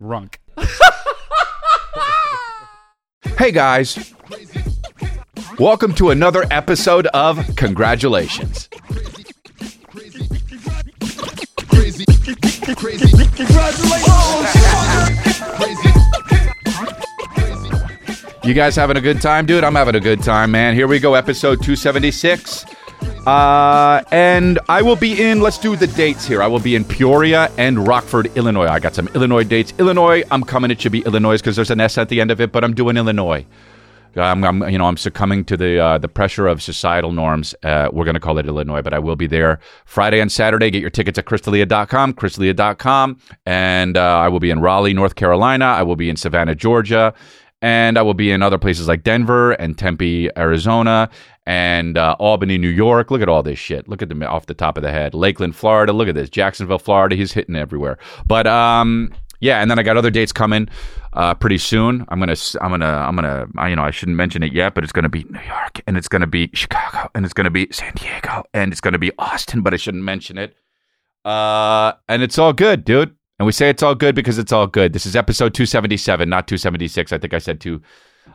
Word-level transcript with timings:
Runk. 0.00 0.36
Hey 3.36 3.52
guys. 3.52 4.14
Welcome 5.58 5.94
to 5.94 6.10
another 6.10 6.44
episode 6.50 7.06
of 7.08 7.54
Congratulations. 7.56 8.68
You 18.42 18.54
guys 18.54 18.74
having 18.74 18.96
a 18.96 19.00
good 19.00 19.20
time, 19.20 19.44
dude? 19.44 19.64
I'm 19.64 19.74
having 19.74 19.94
a 19.94 20.00
good 20.00 20.22
time, 20.22 20.50
man. 20.50 20.74
Here 20.74 20.88
we 20.88 20.98
go, 20.98 21.14
episode 21.14 21.56
276. 21.56 22.64
Uh, 23.26 24.02
and 24.10 24.58
I 24.68 24.80
will 24.82 24.96
be 24.96 25.22
in, 25.22 25.40
let's 25.40 25.58
do 25.58 25.76
the 25.76 25.86
dates 25.86 26.26
here. 26.26 26.42
I 26.42 26.46
will 26.46 26.58
be 26.58 26.74
in 26.74 26.84
Peoria 26.84 27.50
and 27.58 27.86
Rockford, 27.86 28.34
Illinois. 28.36 28.66
I 28.66 28.78
got 28.78 28.94
some 28.94 29.08
Illinois 29.08 29.44
dates. 29.44 29.74
Illinois, 29.78 30.22
I'm 30.30 30.42
coming. 30.42 30.70
It 30.70 30.80
should 30.80 30.92
be 30.92 31.02
Illinois 31.02 31.36
because 31.36 31.54
there's 31.54 31.70
an 31.70 31.80
S 31.80 31.98
at 31.98 32.08
the 32.08 32.20
end 32.20 32.30
of 32.30 32.40
it, 32.40 32.50
but 32.50 32.64
I'm 32.64 32.74
doing 32.74 32.96
Illinois. 32.96 33.44
I'm, 34.16 34.42
I'm, 34.42 34.68
you 34.68 34.78
know, 34.78 34.86
I'm 34.86 34.96
succumbing 34.96 35.44
to 35.44 35.56
the 35.56 35.78
uh, 35.78 35.98
the 35.98 36.08
pressure 36.08 36.48
of 36.48 36.62
societal 36.62 37.12
norms. 37.12 37.54
Uh, 37.62 37.88
we're 37.92 38.04
going 38.04 38.14
to 38.14 38.20
call 38.20 38.38
it 38.38 38.46
Illinois, 38.46 38.82
but 38.82 38.92
I 38.92 38.98
will 38.98 39.14
be 39.16 39.28
there 39.28 39.60
Friday 39.84 40.20
and 40.20 40.32
Saturday. 40.32 40.70
Get 40.70 40.80
your 40.80 40.90
tickets 40.90 41.18
at 41.18 41.26
chrisdelia.com, 41.26 42.14
chrisdelia.com. 42.14 43.18
And 43.46 43.96
uh, 43.96 44.18
I 44.18 44.28
will 44.28 44.40
be 44.40 44.50
in 44.50 44.60
Raleigh, 44.60 44.94
North 44.94 45.14
Carolina. 45.14 45.66
I 45.66 45.82
will 45.82 45.96
be 45.96 46.10
in 46.10 46.16
Savannah, 46.16 46.56
Georgia. 46.56 47.14
And 47.62 47.98
I 47.98 48.02
will 48.02 48.14
be 48.14 48.30
in 48.30 48.42
other 48.42 48.56
places 48.56 48.88
like 48.88 49.02
Denver 49.02 49.52
and 49.52 49.76
Tempe, 49.76 50.30
Arizona, 50.36 51.10
and 51.44 51.98
uh, 51.98 52.16
Albany, 52.18 52.56
New 52.56 52.68
York. 52.68 53.10
Look 53.10 53.20
at 53.20 53.28
all 53.28 53.42
this 53.42 53.58
shit. 53.58 53.86
Look 53.86 54.00
at 54.00 54.08
them 54.08 54.22
off 54.22 54.46
the 54.46 54.54
top 54.54 54.78
of 54.78 54.82
the 54.82 54.90
head. 54.90 55.12
Lakeland, 55.14 55.54
Florida. 55.56 55.92
Look 55.92 56.08
at 56.08 56.14
this. 56.14 56.30
Jacksonville, 56.30 56.78
Florida. 56.78 57.16
He's 57.16 57.32
hitting 57.32 57.56
everywhere. 57.56 57.98
But 58.26 58.46
um, 58.46 59.12
yeah, 59.40 59.60
and 59.60 59.70
then 59.70 59.78
I 59.78 59.82
got 59.82 59.96
other 59.96 60.10
dates 60.10 60.32
coming 60.32 60.68
uh, 61.14 61.34
pretty 61.34 61.58
soon. 61.58 62.04
I'm 62.08 62.18
gonna, 62.18 62.36
I'm 62.60 62.70
gonna, 62.70 62.86
I'm 62.86 63.14
gonna. 63.14 63.46
I, 63.56 63.68
you 63.68 63.76
know, 63.76 63.82
I 63.82 63.90
shouldn't 63.90 64.16
mention 64.16 64.42
it 64.42 64.52
yet, 64.52 64.74
but 64.74 64.84
it's 64.84 64.92
gonna 64.92 65.08
be 65.08 65.24
New 65.24 65.40
York, 65.40 65.80
and 65.86 65.96
it's 65.96 66.08
gonna 66.08 66.26
be 66.26 66.50
Chicago, 66.52 67.10
and 67.14 67.24
it's 67.24 67.34
gonna 67.34 67.50
be 67.50 67.68
San 67.72 67.92
Diego, 67.94 68.44
and 68.54 68.70
it's 68.70 68.80
gonna 68.80 68.98
be 68.98 69.10
Austin, 69.18 69.62
but 69.62 69.74
I 69.74 69.76
shouldn't 69.76 70.04
mention 70.04 70.38
it. 70.38 70.54
Uh, 71.24 71.92
and 72.08 72.22
it's 72.22 72.38
all 72.38 72.52
good, 72.52 72.84
dude. 72.84 73.16
And 73.40 73.46
we 73.46 73.52
say 73.52 73.70
it's 73.70 73.82
all 73.82 73.94
good 73.94 74.14
because 74.14 74.36
it's 74.36 74.52
all 74.52 74.66
good. 74.66 74.92
This 74.92 75.06
is 75.06 75.16
episode 75.16 75.54
277, 75.54 76.28
not 76.28 76.46
276. 76.46 77.10
I 77.10 77.16
think 77.16 77.32
I 77.32 77.38
said 77.38 77.58
two. 77.58 77.80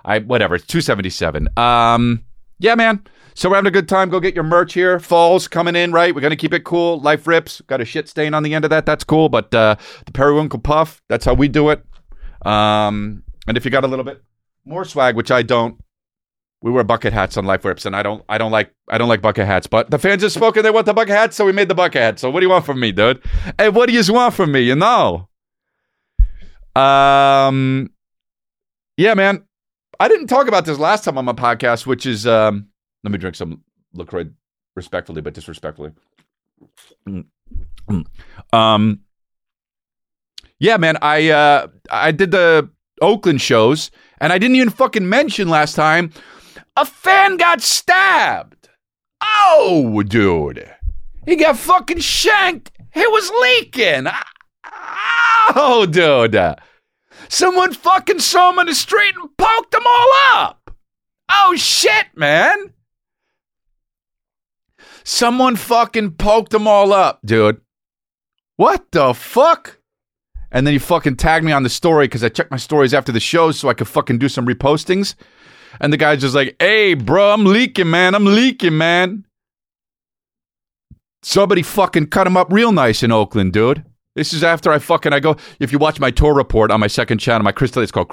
I 0.03 0.17
whatever. 0.17 0.55
It's 0.55 0.65
277. 0.65 1.47
Um, 1.57 2.25
yeah, 2.57 2.73
man. 2.73 3.03
So 3.35 3.47
we're 3.47 3.57
having 3.57 3.67
a 3.67 3.71
good 3.71 3.87
time. 3.87 4.09
Go 4.09 4.19
get 4.19 4.33
your 4.33 4.43
merch 4.43 4.73
here. 4.73 4.99
Fall's 4.99 5.47
coming 5.47 5.75
in, 5.75 5.91
right? 5.91 6.15
We're 6.15 6.21
gonna 6.21 6.35
keep 6.35 6.53
it 6.53 6.63
cool. 6.63 6.99
Life 7.01 7.27
rips. 7.27 7.61
Got 7.61 7.81
a 7.81 7.85
shit 7.85 8.09
stain 8.09 8.33
on 8.33 8.41
the 8.41 8.55
end 8.55 8.65
of 8.65 8.71
that. 8.71 8.87
That's 8.87 9.03
cool. 9.03 9.29
But 9.29 9.53
uh, 9.53 9.75
the 10.07 10.11
periwinkle 10.11 10.61
puff. 10.61 11.03
That's 11.07 11.25
how 11.25 11.35
we 11.35 11.49
do 11.49 11.69
it. 11.69 11.85
Um, 12.43 13.21
and 13.47 13.57
if 13.57 13.63
you 13.63 13.69
got 13.69 13.83
a 13.83 13.87
little 13.87 14.05
bit 14.05 14.23
more 14.65 14.85
swag, 14.85 15.15
which 15.15 15.29
I 15.29 15.43
don't, 15.43 15.79
we 16.65 16.71
wear 16.71 16.83
bucket 16.83 17.13
hats 17.13 17.37
on 17.37 17.45
Life 17.45 17.63
Rips, 17.63 17.85
and 17.85 17.95
I 17.95 18.01
don't, 18.01 18.25
I 18.27 18.39
don't 18.39 18.51
like, 18.51 18.73
I 18.89 18.97
don't 18.97 19.07
like 19.07 19.21
bucket 19.21 19.45
hats. 19.45 19.67
But 19.67 19.91
the 19.91 19.99
fans 19.99 20.23
have 20.23 20.31
spoken; 20.31 20.63
they 20.63 20.71
want 20.71 20.87
the 20.87 20.95
bucket 20.95 21.13
hats, 21.13 21.35
so 21.35 21.45
we 21.45 21.51
made 21.51 21.69
the 21.69 21.75
bucket 21.75 22.01
hat. 22.01 22.19
So 22.19 22.31
what 22.31 22.39
do 22.39 22.47
you 22.47 22.49
want 22.49 22.65
from 22.65 22.79
me, 22.79 22.91
dude? 22.91 23.23
Hey, 23.59 23.69
what 23.69 23.87
do 23.87 23.93
you 23.93 24.13
want 24.13 24.33
from 24.33 24.51
me? 24.51 24.61
You 24.61 24.75
know? 24.75 25.29
Um, 26.75 27.91
yeah, 28.97 29.13
man. 29.13 29.43
I 29.99 30.07
didn't 30.07 30.25
talk 30.25 30.47
about 30.47 30.65
this 30.65 30.79
last 30.79 31.03
time 31.03 31.19
on 31.19 31.25
my 31.25 31.33
podcast, 31.33 31.85
which 31.85 32.07
is, 32.07 32.25
um, 32.25 32.67
let 33.03 33.11
me 33.11 33.19
drink 33.19 33.35
some 33.35 33.61
Lacroix 33.93 34.25
respectfully, 34.75 35.21
but 35.21 35.35
disrespectfully. 35.35 35.91
Mm. 37.07 37.25
Um, 38.51 39.01
yeah, 40.57 40.77
man. 40.77 40.97
I 40.99 41.29
uh, 41.29 41.67
I 41.91 42.11
did 42.11 42.31
the 42.31 42.71
Oakland 43.01 43.39
shows, 43.39 43.91
and 44.19 44.33
I 44.33 44.39
didn't 44.39 44.55
even 44.55 44.71
fucking 44.71 45.07
mention 45.07 45.47
last 45.47 45.75
time 45.75 46.11
a 46.75 46.85
fan 46.85 47.37
got 47.37 47.61
stabbed. 47.61 48.69
Oh, 49.21 50.03
dude. 50.03 50.69
He 51.25 51.35
got 51.35 51.57
fucking 51.57 51.99
shanked. 51.99 52.71
It 52.93 53.11
was 53.11 53.29
leaking. 53.41 54.07
Ah, 54.65 55.53
oh, 55.55 55.85
dude. 55.85 56.55
Someone 57.29 57.73
fucking 57.73 58.19
saw 58.19 58.51
him 58.51 58.59
on 58.59 58.67
the 58.67 58.75
street 58.75 59.13
and 59.19 59.35
poked 59.37 59.71
them 59.71 59.83
all 59.87 60.09
up. 60.33 60.71
Oh, 61.29 61.55
shit, 61.55 62.07
man. 62.15 62.73
Someone 65.03 65.55
fucking 65.55 66.11
poked 66.11 66.51
them 66.51 66.67
all 66.67 66.93
up, 66.93 67.19
dude. 67.25 67.61
What 68.57 68.91
the 68.91 69.13
fuck? 69.13 69.79
And 70.51 70.65
then 70.65 70.73
you 70.73 70.79
fucking 70.79 71.17
tagged 71.17 71.45
me 71.45 71.51
on 71.51 71.63
the 71.63 71.69
story 71.69 72.07
because 72.07 72.23
I 72.23 72.29
checked 72.29 72.51
my 72.51 72.57
stories 72.57 72.93
after 72.93 73.11
the 73.11 73.19
show 73.19 73.51
so 73.51 73.67
I 73.67 73.73
could 73.73 73.87
fucking 73.87 74.19
do 74.19 74.29
some 74.29 74.45
repostings. 74.45 75.15
And 75.79 75.91
the 75.91 75.97
guy's 75.97 76.21
just 76.21 76.35
like, 76.35 76.55
hey, 76.59 76.93
bro, 76.93 77.31
I'm 77.31 77.45
leaking, 77.45 77.89
man. 77.89 78.15
I'm 78.15 78.25
leaking, 78.25 78.77
man. 78.77 79.25
Somebody 81.23 81.63
fucking 81.63 82.07
cut 82.07 82.27
him 82.27 82.37
up 82.37 82.51
real 82.51 82.71
nice 82.71 83.01
in 83.01 83.11
Oakland, 83.11 83.53
dude. 83.53 83.83
This 84.15 84.31
is 84.31 84.43
after 84.43 84.71
I 84.71 84.79
fucking 84.79 85.11
I 85.11 85.19
go. 85.19 85.35
If 85.59 85.71
you 85.71 85.79
watch 85.79 85.99
my 85.99 86.11
tour 86.11 86.33
report 86.33 86.71
on 86.71 86.79
my 86.79 86.87
second 86.87 87.17
channel, 87.17 87.43
my 87.43 87.51
Crystal, 87.51 87.81
it's 87.81 87.91
called 87.91 88.09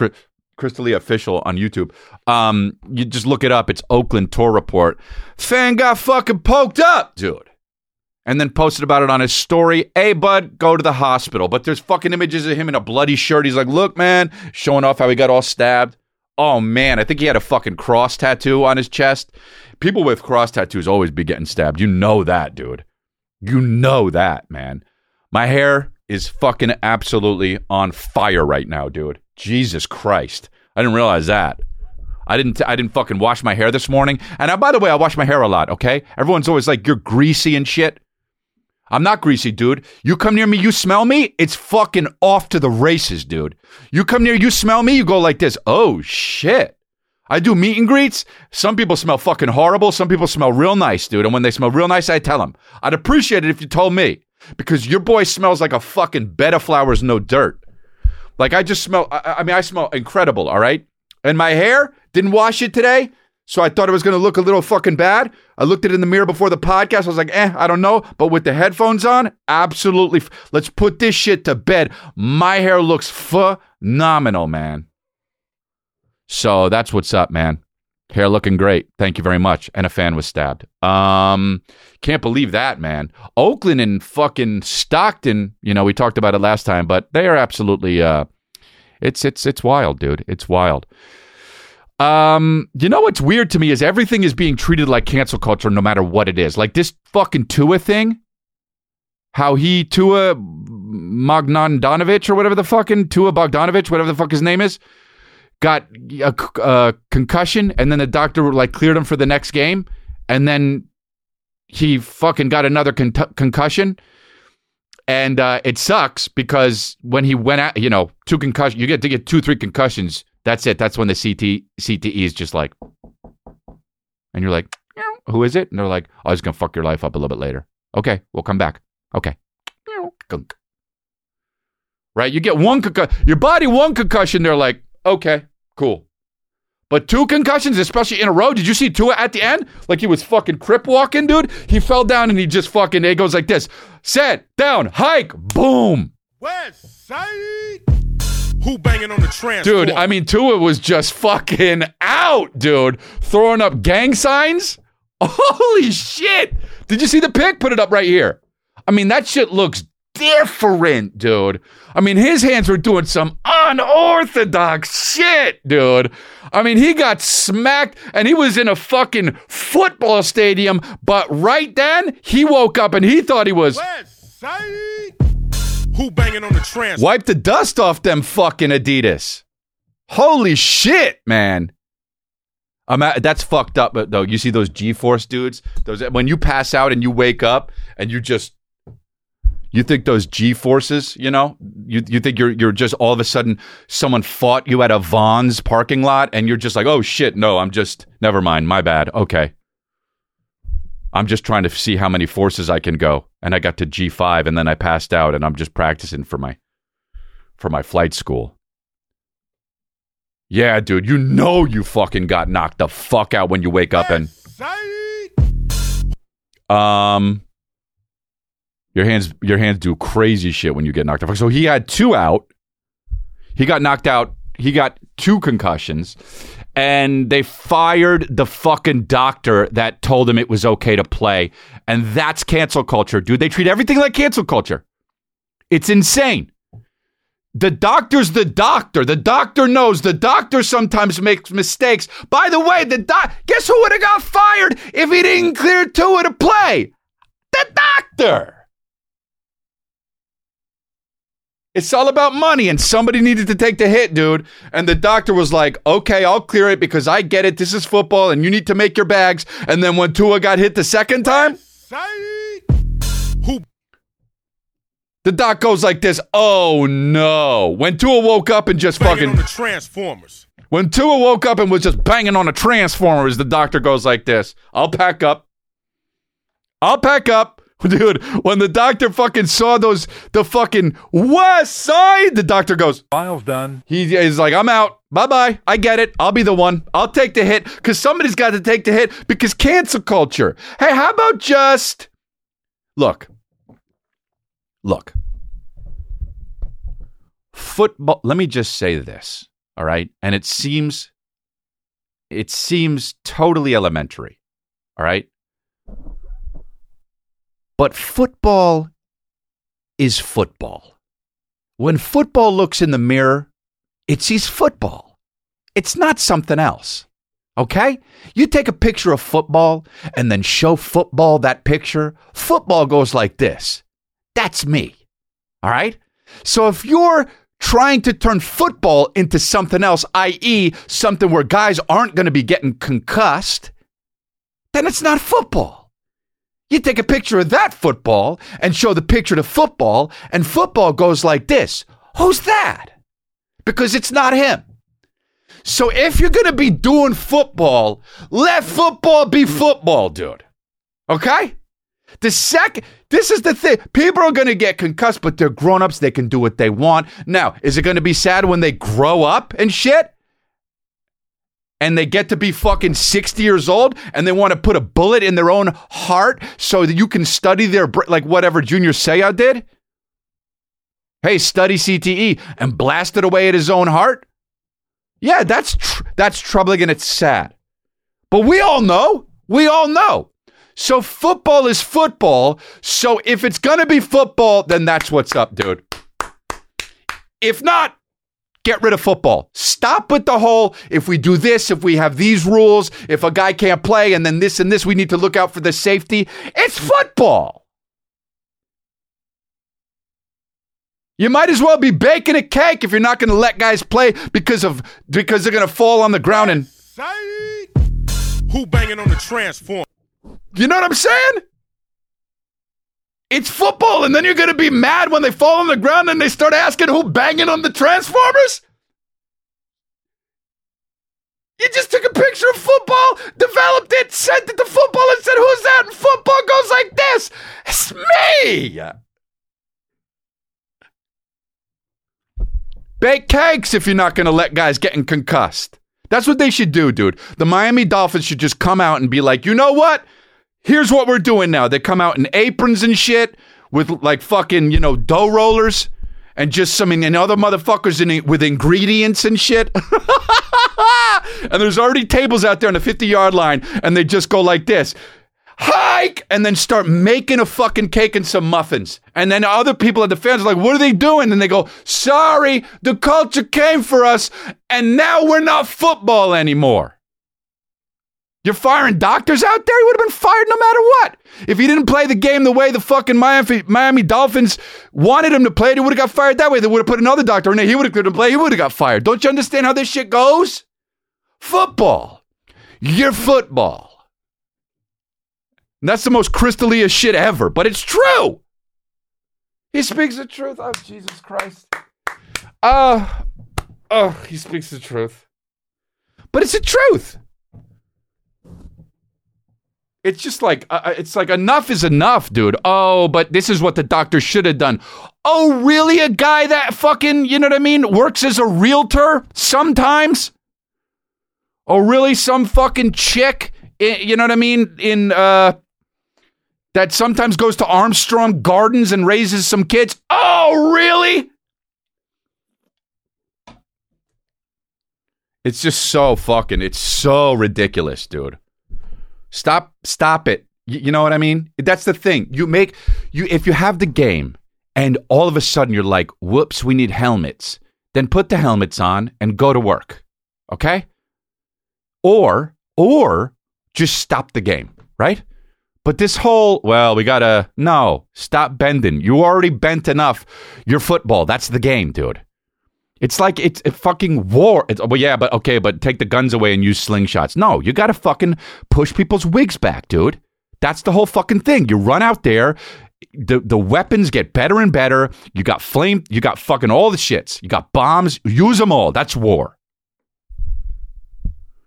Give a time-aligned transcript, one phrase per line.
[0.57, 1.93] Chris D'Elia Official on YouTube.
[2.27, 3.71] Um, you just look it up.
[3.71, 4.99] It's Oakland tour report.
[5.37, 7.51] Fan got fucking poked up, dude.
[8.25, 9.91] And then posted about it on his story.
[9.95, 11.49] Hey, bud, go to the hospital.
[11.49, 13.45] But there's fucking images of him in a bloody shirt.
[13.45, 15.97] He's like, look, man, showing off how he got all stabbed.
[16.39, 19.33] Oh man, I think he had a fucking cross tattoo on his chest.
[19.81, 21.81] People with cross tattoos always be getting stabbed.
[21.81, 22.85] You know that, dude.
[23.41, 24.83] You know that, man.
[25.31, 29.21] My hair is fucking absolutely on fire right now, dude.
[29.37, 30.49] Jesus Christ.
[30.77, 31.61] I didn't realize that.
[32.27, 34.19] I didn't I didn't fucking wash my hair this morning.
[34.39, 36.03] And I, by the way, I wash my hair a lot, okay?
[36.17, 38.01] Everyone's always like you're greasy and shit.
[38.93, 39.85] I'm not greasy, dude.
[40.05, 43.57] You come near me, you smell me, it's fucking off to the races, dude.
[43.91, 45.59] You come near, you smell me, you go like this.
[45.67, 46.77] Oh shit.
[47.29, 48.27] I do meet and greets.
[48.51, 49.91] Some people smell fucking horrible.
[49.91, 51.25] Some people smell real nice, dude.
[51.25, 52.55] And when they smell real nice, I tell them.
[52.83, 54.21] I'd appreciate it if you told me
[54.59, 57.59] because your boy smells like a fucking bed of flowers, no dirt.
[58.39, 59.09] Like I just smell.
[59.11, 60.49] I, I mean, I smell incredible.
[60.49, 60.87] All right,
[61.25, 63.11] and my hair didn't wash it today.
[63.47, 65.33] So I thought it was going to look a little fucking bad.
[65.59, 67.05] I looked at it in the mirror before the podcast.
[67.05, 68.03] I was like, eh, I don't know.
[68.17, 70.21] But with the headphones on, absolutely.
[70.21, 71.93] F- Let's put this shit to bed.
[72.15, 74.87] My hair looks phenomenal, man.
[76.29, 77.59] So that's what's up, man.
[78.11, 78.89] Hair looking great.
[78.99, 79.71] Thank you very much.
[79.75, 80.67] And a fan was stabbed.
[80.83, 81.63] Um,
[82.01, 83.11] can't believe that, man.
[83.37, 85.55] Oakland and fucking Stockton.
[85.63, 88.03] You know, we talked about it last time, but they are absolutely.
[88.03, 88.27] Uh,
[89.01, 90.25] it's it's it's wild, dude.
[90.29, 90.87] It's wild.
[91.99, 95.71] Um, you know what's weird to me is everything is being treated like cancel culture,
[95.71, 96.57] no matter what it is.
[96.57, 98.19] Like this fucking Tua thing,
[99.35, 104.61] how he Tua Bogdanovich or whatever the fucking Tua Bogdanovich, whatever the fuck his name
[104.61, 104.79] is,
[105.61, 105.87] got
[106.21, 109.87] a, a concussion, and then the doctor like cleared him for the next game,
[110.29, 110.85] and then
[111.69, 113.99] he fucking got another con- concussion.
[115.09, 119.03] And uh, it sucks because when he went out, you know, two concussions, you get
[119.03, 120.79] to get two, three concussions that's it.
[120.79, 122.73] That's when the CT CTE is just like,
[124.35, 124.75] and you're like,
[125.27, 125.71] who is it?
[125.71, 127.67] And they're like, oh, I was gonna fuck your life up a little bit later.
[127.97, 128.81] Okay, we'll come back.
[129.15, 129.37] Okay.
[130.29, 130.55] Gunk.
[132.15, 132.33] right?
[132.33, 135.45] You get one concussion, your body one concussion, they're like, okay,
[135.77, 136.07] cool.
[136.89, 138.53] But two concussions, especially in a row.
[138.53, 139.67] Did you see Tua at the end?
[139.89, 141.51] Like he was fucking crip walking, dude.
[141.67, 143.69] He fell down and he just fucking it goes like this:
[144.03, 146.13] set down, hike, boom.
[146.41, 148.02] West Side.
[148.65, 149.65] Who banging on the trans?
[149.65, 153.01] Dude, I mean, Tua was just fucking out, dude.
[153.21, 154.79] Throwing up gang signs.
[155.23, 156.55] Holy shit.
[156.87, 157.61] Did you see the pic?
[157.61, 158.41] Put it up right here.
[158.87, 161.61] I mean, that shit looks different, dude.
[161.95, 166.13] I mean, his hands were doing some unorthodox shit, dude.
[166.53, 171.75] I mean, he got smacked and he was in a fucking football stadium, but right
[171.75, 173.77] then he woke up and he thought he was.
[173.77, 175.32] West Side.
[175.97, 177.03] Who banging on the trans?
[177.03, 179.45] Wipe the dust off them fucking Adidas.
[180.09, 181.73] Holy shit, man.
[182.89, 186.37] I'm at, that's fucked up, but though you see those G-force dudes, those when you
[186.37, 188.55] pass out and you wake up and you just
[189.71, 191.57] you think those G forces, you know,
[191.87, 194.99] you you think you're you're just all of a sudden someone fought you at a
[194.99, 198.83] Vons parking lot and you're just like, oh shit, no, I'm just never mind, my
[198.83, 199.09] bad.
[199.15, 199.53] Okay.
[201.15, 203.27] I'm just trying to see how many forces I can go.
[203.43, 206.39] And I got to G5 and then I passed out and I'm just practicing for
[206.39, 206.57] my
[207.57, 208.57] for my flight school.
[210.49, 214.11] Yeah, dude, you know you fucking got knocked the fuck out when you wake up
[214.11, 214.29] and
[216.69, 217.43] um
[218.95, 221.37] your hands your hands do crazy shit when you get knocked out.
[221.37, 222.47] So he had two out.
[223.55, 224.35] He got knocked out.
[224.59, 226.17] He got two concussions.
[226.75, 231.51] And they fired the fucking doctor that told him it was okay to play.
[231.87, 233.41] And that's cancel culture, dude.
[233.41, 234.85] They treat everything like cancel culture.
[235.71, 236.51] It's insane.
[237.55, 239.05] The doctor's the doctor.
[239.05, 240.01] The doctor knows.
[240.01, 242.09] The doctor sometimes makes mistakes.
[242.31, 245.87] By the way, the doc guess who would have got fired if he didn't clear
[245.87, 246.93] Tua to play?
[247.53, 248.62] The doctor.
[251.75, 254.47] It's all about money, and somebody needed to take the hit, dude.
[254.75, 257.57] And the doctor was like, okay, I'll clear it because I get it.
[257.57, 259.47] This is football, and you need to make your bags.
[259.67, 261.59] And then when Tua got hit the second time,
[265.25, 267.69] the doc goes like this, oh no.
[267.69, 269.31] When Tua woke up and just banging fucking.
[269.31, 270.47] on the Transformers?
[270.69, 274.27] When Tua woke up and was just banging on a transformers, the doctor goes like
[274.27, 275.47] this I'll pack up.
[276.83, 277.62] I'll pack up.
[277.89, 283.43] Dude, when the doctor fucking saw those, the fucking west side, the doctor goes, File's
[283.43, 283.83] done.
[283.87, 285.01] He is like, I'm out.
[285.11, 285.59] Bye bye.
[285.67, 286.15] I get it.
[286.19, 286.85] I'll be the one.
[286.95, 290.57] I'll take the hit because somebody's got to take the hit because cancel culture.
[290.79, 292.09] Hey, how about just
[292.97, 293.29] look?
[294.85, 295.13] Look.
[297.53, 298.21] Football.
[298.25, 299.47] Let me just say this.
[299.77, 300.11] All right.
[300.23, 301.11] And it seems,
[302.31, 304.39] it seems totally elementary.
[304.99, 305.29] All right.
[307.83, 308.91] But football
[309.99, 311.01] is football.
[311.79, 313.49] When football looks in the mirror,
[314.07, 315.19] it sees football.
[315.75, 317.07] It's not something else.
[317.59, 317.99] Okay?
[318.37, 319.85] You take a picture of football
[320.17, 322.15] and then show football that picture.
[322.35, 323.83] Football goes like this.
[324.37, 324.95] That's me.
[325.65, 325.99] All right?
[326.45, 332.15] So if you're trying to turn football into something else, i.e., something where guys aren't
[332.15, 333.73] going to be getting concussed,
[334.73, 335.82] then it's not football.
[336.73, 340.95] You take a picture of that football and show the picture to football, and football
[340.95, 341.85] goes like this
[342.17, 342.87] Who's that?
[343.67, 344.65] Because it's not him.
[345.65, 350.45] So if you're going to be doing football, let football be football, dude.
[351.11, 351.57] Okay?
[352.21, 353.77] The second, this is the thing.
[353.93, 355.99] People are going to get concussed, but they're grown ups.
[355.99, 357.07] They can do what they want.
[357.27, 360.13] Now, is it going to be sad when they grow up and shit?
[361.83, 364.81] And they get to be fucking 60 years old and they want to put a
[364.81, 368.93] bullet in their own heart so that you can study their, br- like whatever Junior
[368.93, 369.65] Seau did?
[371.23, 374.27] Hey, study CTE and blast it away at his own heart?
[375.21, 377.57] Yeah, that's tr- that's troubling and it's sad.
[378.31, 380.31] But we all know, we all know.
[380.77, 382.61] So football is football.
[382.81, 385.83] So if it's going to be football, then that's what's up, dude.
[387.41, 387.97] If not,
[388.65, 389.51] get rid of football.
[389.55, 393.31] Stop with the whole if we do this, if we have these rules, if a
[393.31, 395.73] guy can't play and then this and this, we need to look out for the
[395.73, 396.29] safety.
[396.55, 397.67] It's football.
[401.19, 403.83] You might as well be baking a cake if you're not going to let guys
[403.83, 406.67] play because of because they're going to fall on the ground and
[408.51, 409.85] Who banging on the transform.
[410.57, 411.35] you know what I'm saying?
[413.33, 416.11] It's football, and then you're going to be mad when they fall on the ground
[416.11, 418.61] and they start asking who banging on the Transformers?
[421.59, 425.37] You just took a picture of football, developed it, sent it to football, and said,
[425.37, 425.83] Who's that?
[425.87, 427.31] And football goes like this
[427.65, 427.95] It's
[428.45, 428.81] me!
[433.01, 435.81] Bake cakes if you're not going to let guys getting concussed.
[436.11, 437.19] That's what they should do, dude.
[437.39, 440.05] The Miami Dolphins should just come out and be like, you know what?
[440.65, 441.67] Here's what we're doing now.
[441.67, 443.37] They come out in aprons and shit
[443.73, 445.89] with like fucking, you know, dough rollers
[446.37, 449.71] and just some and other motherfuckers in with ingredients and shit.
[451.43, 454.41] and there's already tables out there on the 50 yard line, and they just go
[454.41, 454.95] like this
[455.59, 459.01] hike and then start making a fucking cake and some muffins.
[459.15, 461.31] And then other people at the fans are like, what are they doing?
[461.31, 464.31] And they go, sorry, the culture came for us,
[464.71, 466.99] and now we're not football anymore.
[468.45, 469.79] You're firing doctors out there?
[469.79, 471.17] He would have been fired no matter what.
[471.49, 474.59] If he didn't play the game the way the fucking Miami, Miami Dolphins
[474.91, 476.59] wanted him to play it, he would have got fired that way.
[476.59, 477.67] They would have put another doctor in there.
[477.67, 478.31] He would have couldn't play.
[478.31, 479.05] He would have got fired.
[479.05, 480.65] Don't you understand how this shit goes?
[481.41, 482.25] Football.
[482.81, 484.09] You're football.
[485.81, 488.41] And that's the most Chris D'Elia shit ever, but it's true.
[489.73, 490.59] He speaks the truth.
[490.61, 491.67] Oh, Jesus Christ.
[492.63, 493.23] Uh,
[493.91, 495.27] oh, he speaks the truth.
[496.31, 497.19] But it's the truth.
[500.05, 502.57] It's just like uh, uh, it's like enough is enough, dude.
[502.65, 504.81] Oh, but this is what the doctor should have done.
[505.25, 506.01] Oh, really?
[506.01, 510.33] A guy that fucking, you know what I mean, works as a realtor sometimes?
[511.69, 512.15] Oh, really?
[512.17, 515.53] Some fucking chick, you know what I mean, in uh
[516.75, 520.01] that sometimes goes to Armstrong Gardens and raises some kids?
[520.11, 521.31] Oh, really?
[525.45, 528.39] It's just so fucking, it's so ridiculous, dude.
[529.33, 530.47] Stop, stop it.
[530.67, 531.51] You, you know what I mean?
[531.59, 532.29] That's the thing.
[532.31, 532.75] You make
[533.11, 534.37] you if you have the game
[534.77, 537.59] and all of a sudden you're like, "Whoops, we need helmets."
[537.95, 540.05] Then put the helmets on and go to work.
[540.53, 540.87] Okay?
[542.03, 543.35] Or or
[543.75, 545.23] just stop the game, right?
[545.85, 549.01] But this whole, well, we gotta, no, stop bending.
[549.01, 550.25] You already bent enough.
[550.65, 551.27] Your football.
[551.27, 552.23] That's the game, dude.
[553.03, 554.65] It's like it's a fucking war.
[554.69, 557.37] It's, oh, well, yeah, but okay, but take the guns away and use slingshots.
[557.37, 558.37] No, you got to fucking
[558.71, 560.21] push people's wigs back, dude.
[560.61, 561.69] That's the whole fucking thing.
[561.69, 562.55] You run out there,
[563.13, 565.11] the the weapons get better and better.
[565.35, 567.43] You got flame, you got fucking all the shits.
[567.43, 568.21] You got bombs.
[568.25, 568.93] Use them all.
[568.93, 569.59] That's war.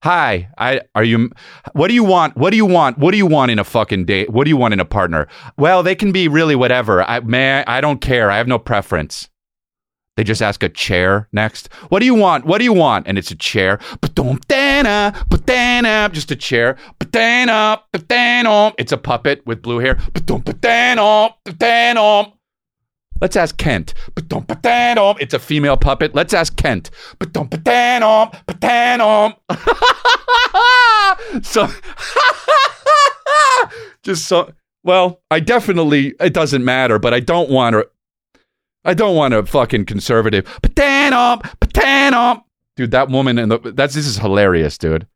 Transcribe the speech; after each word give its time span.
Hi, 0.02 0.48
I 0.58 0.82
are 0.94 1.04
you 1.04 1.30
what 1.72 1.88
do 1.88 1.94
you 1.94 2.04
want? 2.04 2.36
What 2.36 2.50
do 2.50 2.56
you 2.56 2.66
want? 2.66 2.98
What 2.98 3.12
do 3.12 3.16
you 3.16 3.26
want 3.26 3.50
in 3.50 3.58
a 3.58 3.64
fucking 3.64 4.04
date? 4.04 4.30
What 4.30 4.44
do 4.44 4.50
you 4.50 4.56
want 4.56 4.74
in 4.74 4.80
a 4.80 4.84
partner? 4.84 5.26
Well, 5.56 5.82
they 5.82 5.94
can 5.94 6.12
be 6.12 6.28
really 6.28 6.54
whatever. 6.54 7.02
I 7.02 7.20
man, 7.20 7.64
I 7.66 7.80
don't 7.80 8.00
care. 8.00 8.30
I 8.30 8.36
have 8.36 8.46
no 8.46 8.58
preference. 8.58 9.28
They 10.16 10.24
just 10.24 10.40
ask 10.40 10.62
a 10.62 10.68
chair 10.68 11.28
next. 11.32 11.72
What 11.90 12.00
do 12.00 12.06
you 12.06 12.14
want? 12.14 12.46
What 12.46 12.58
do 12.58 12.64
you 12.64 12.72
want? 12.72 13.06
And 13.06 13.18
it's 13.18 13.30
a 13.30 13.36
chair. 13.36 13.78
Ba-dum, 14.00 14.40
dana, 14.48 15.12
ba-dana, 15.28 16.08
Just 16.12 16.30
a 16.30 16.36
chair. 16.36 16.76
Ba-dana, 16.98 17.80
ba-dana. 17.92 18.72
It's 18.78 18.92
a 18.92 18.96
puppet 18.96 19.46
with 19.46 19.60
blue 19.60 19.78
hair. 19.78 19.98
Ba-dum, 20.14 20.40
ba-dana, 20.40 21.34
ba-dana. 21.44 22.32
Let's 23.20 23.36
ask 23.36 23.56
Kent. 23.56 23.94
Ba-dum, 24.14 24.44
ba-dana. 24.44 25.14
It's 25.20 25.34
a 25.34 25.38
female 25.38 25.76
puppet. 25.76 26.14
Let's 26.14 26.32
ask 26.32 26.56
Kent. 26.56 26.90
Ba-dum, 27.18 27.48
ba-dana, 27.48 28.30
ba-dana. 28.46 29.36
So, 31.42 31.68
just 34.02 34.26
so. 34.26 34.52
Well, 34.84 35.20
I 35.30 35.40
definitely. 35.40 36.14
It 36.20 36.32
doesn't 36.32 36.64
matter, 36.64 36.98
but 36.98 37.12
I 37.12 37.20
don't 37.20 37.50
want 37.50 37.74
to. 37.74 37.88
I 38.86 38.94
don't 38.94 39.16
want 39.16 39.34
a 39.34 39.44
fucking 39.44 39.84
conservative. 39.84 40.44
Patano, 40.62 41.42
patano. 41.60 42.44
Dude, 42.76 42.92
that 42.92 43.08
woman 43.08 43.38
and 43.38 43.50
the 43.50 43.58
that's 43.74 43.94
this 43.94 44.06
is 44.06 44.18
hilarious, 44.18 44.78
dude. 44.78 45.06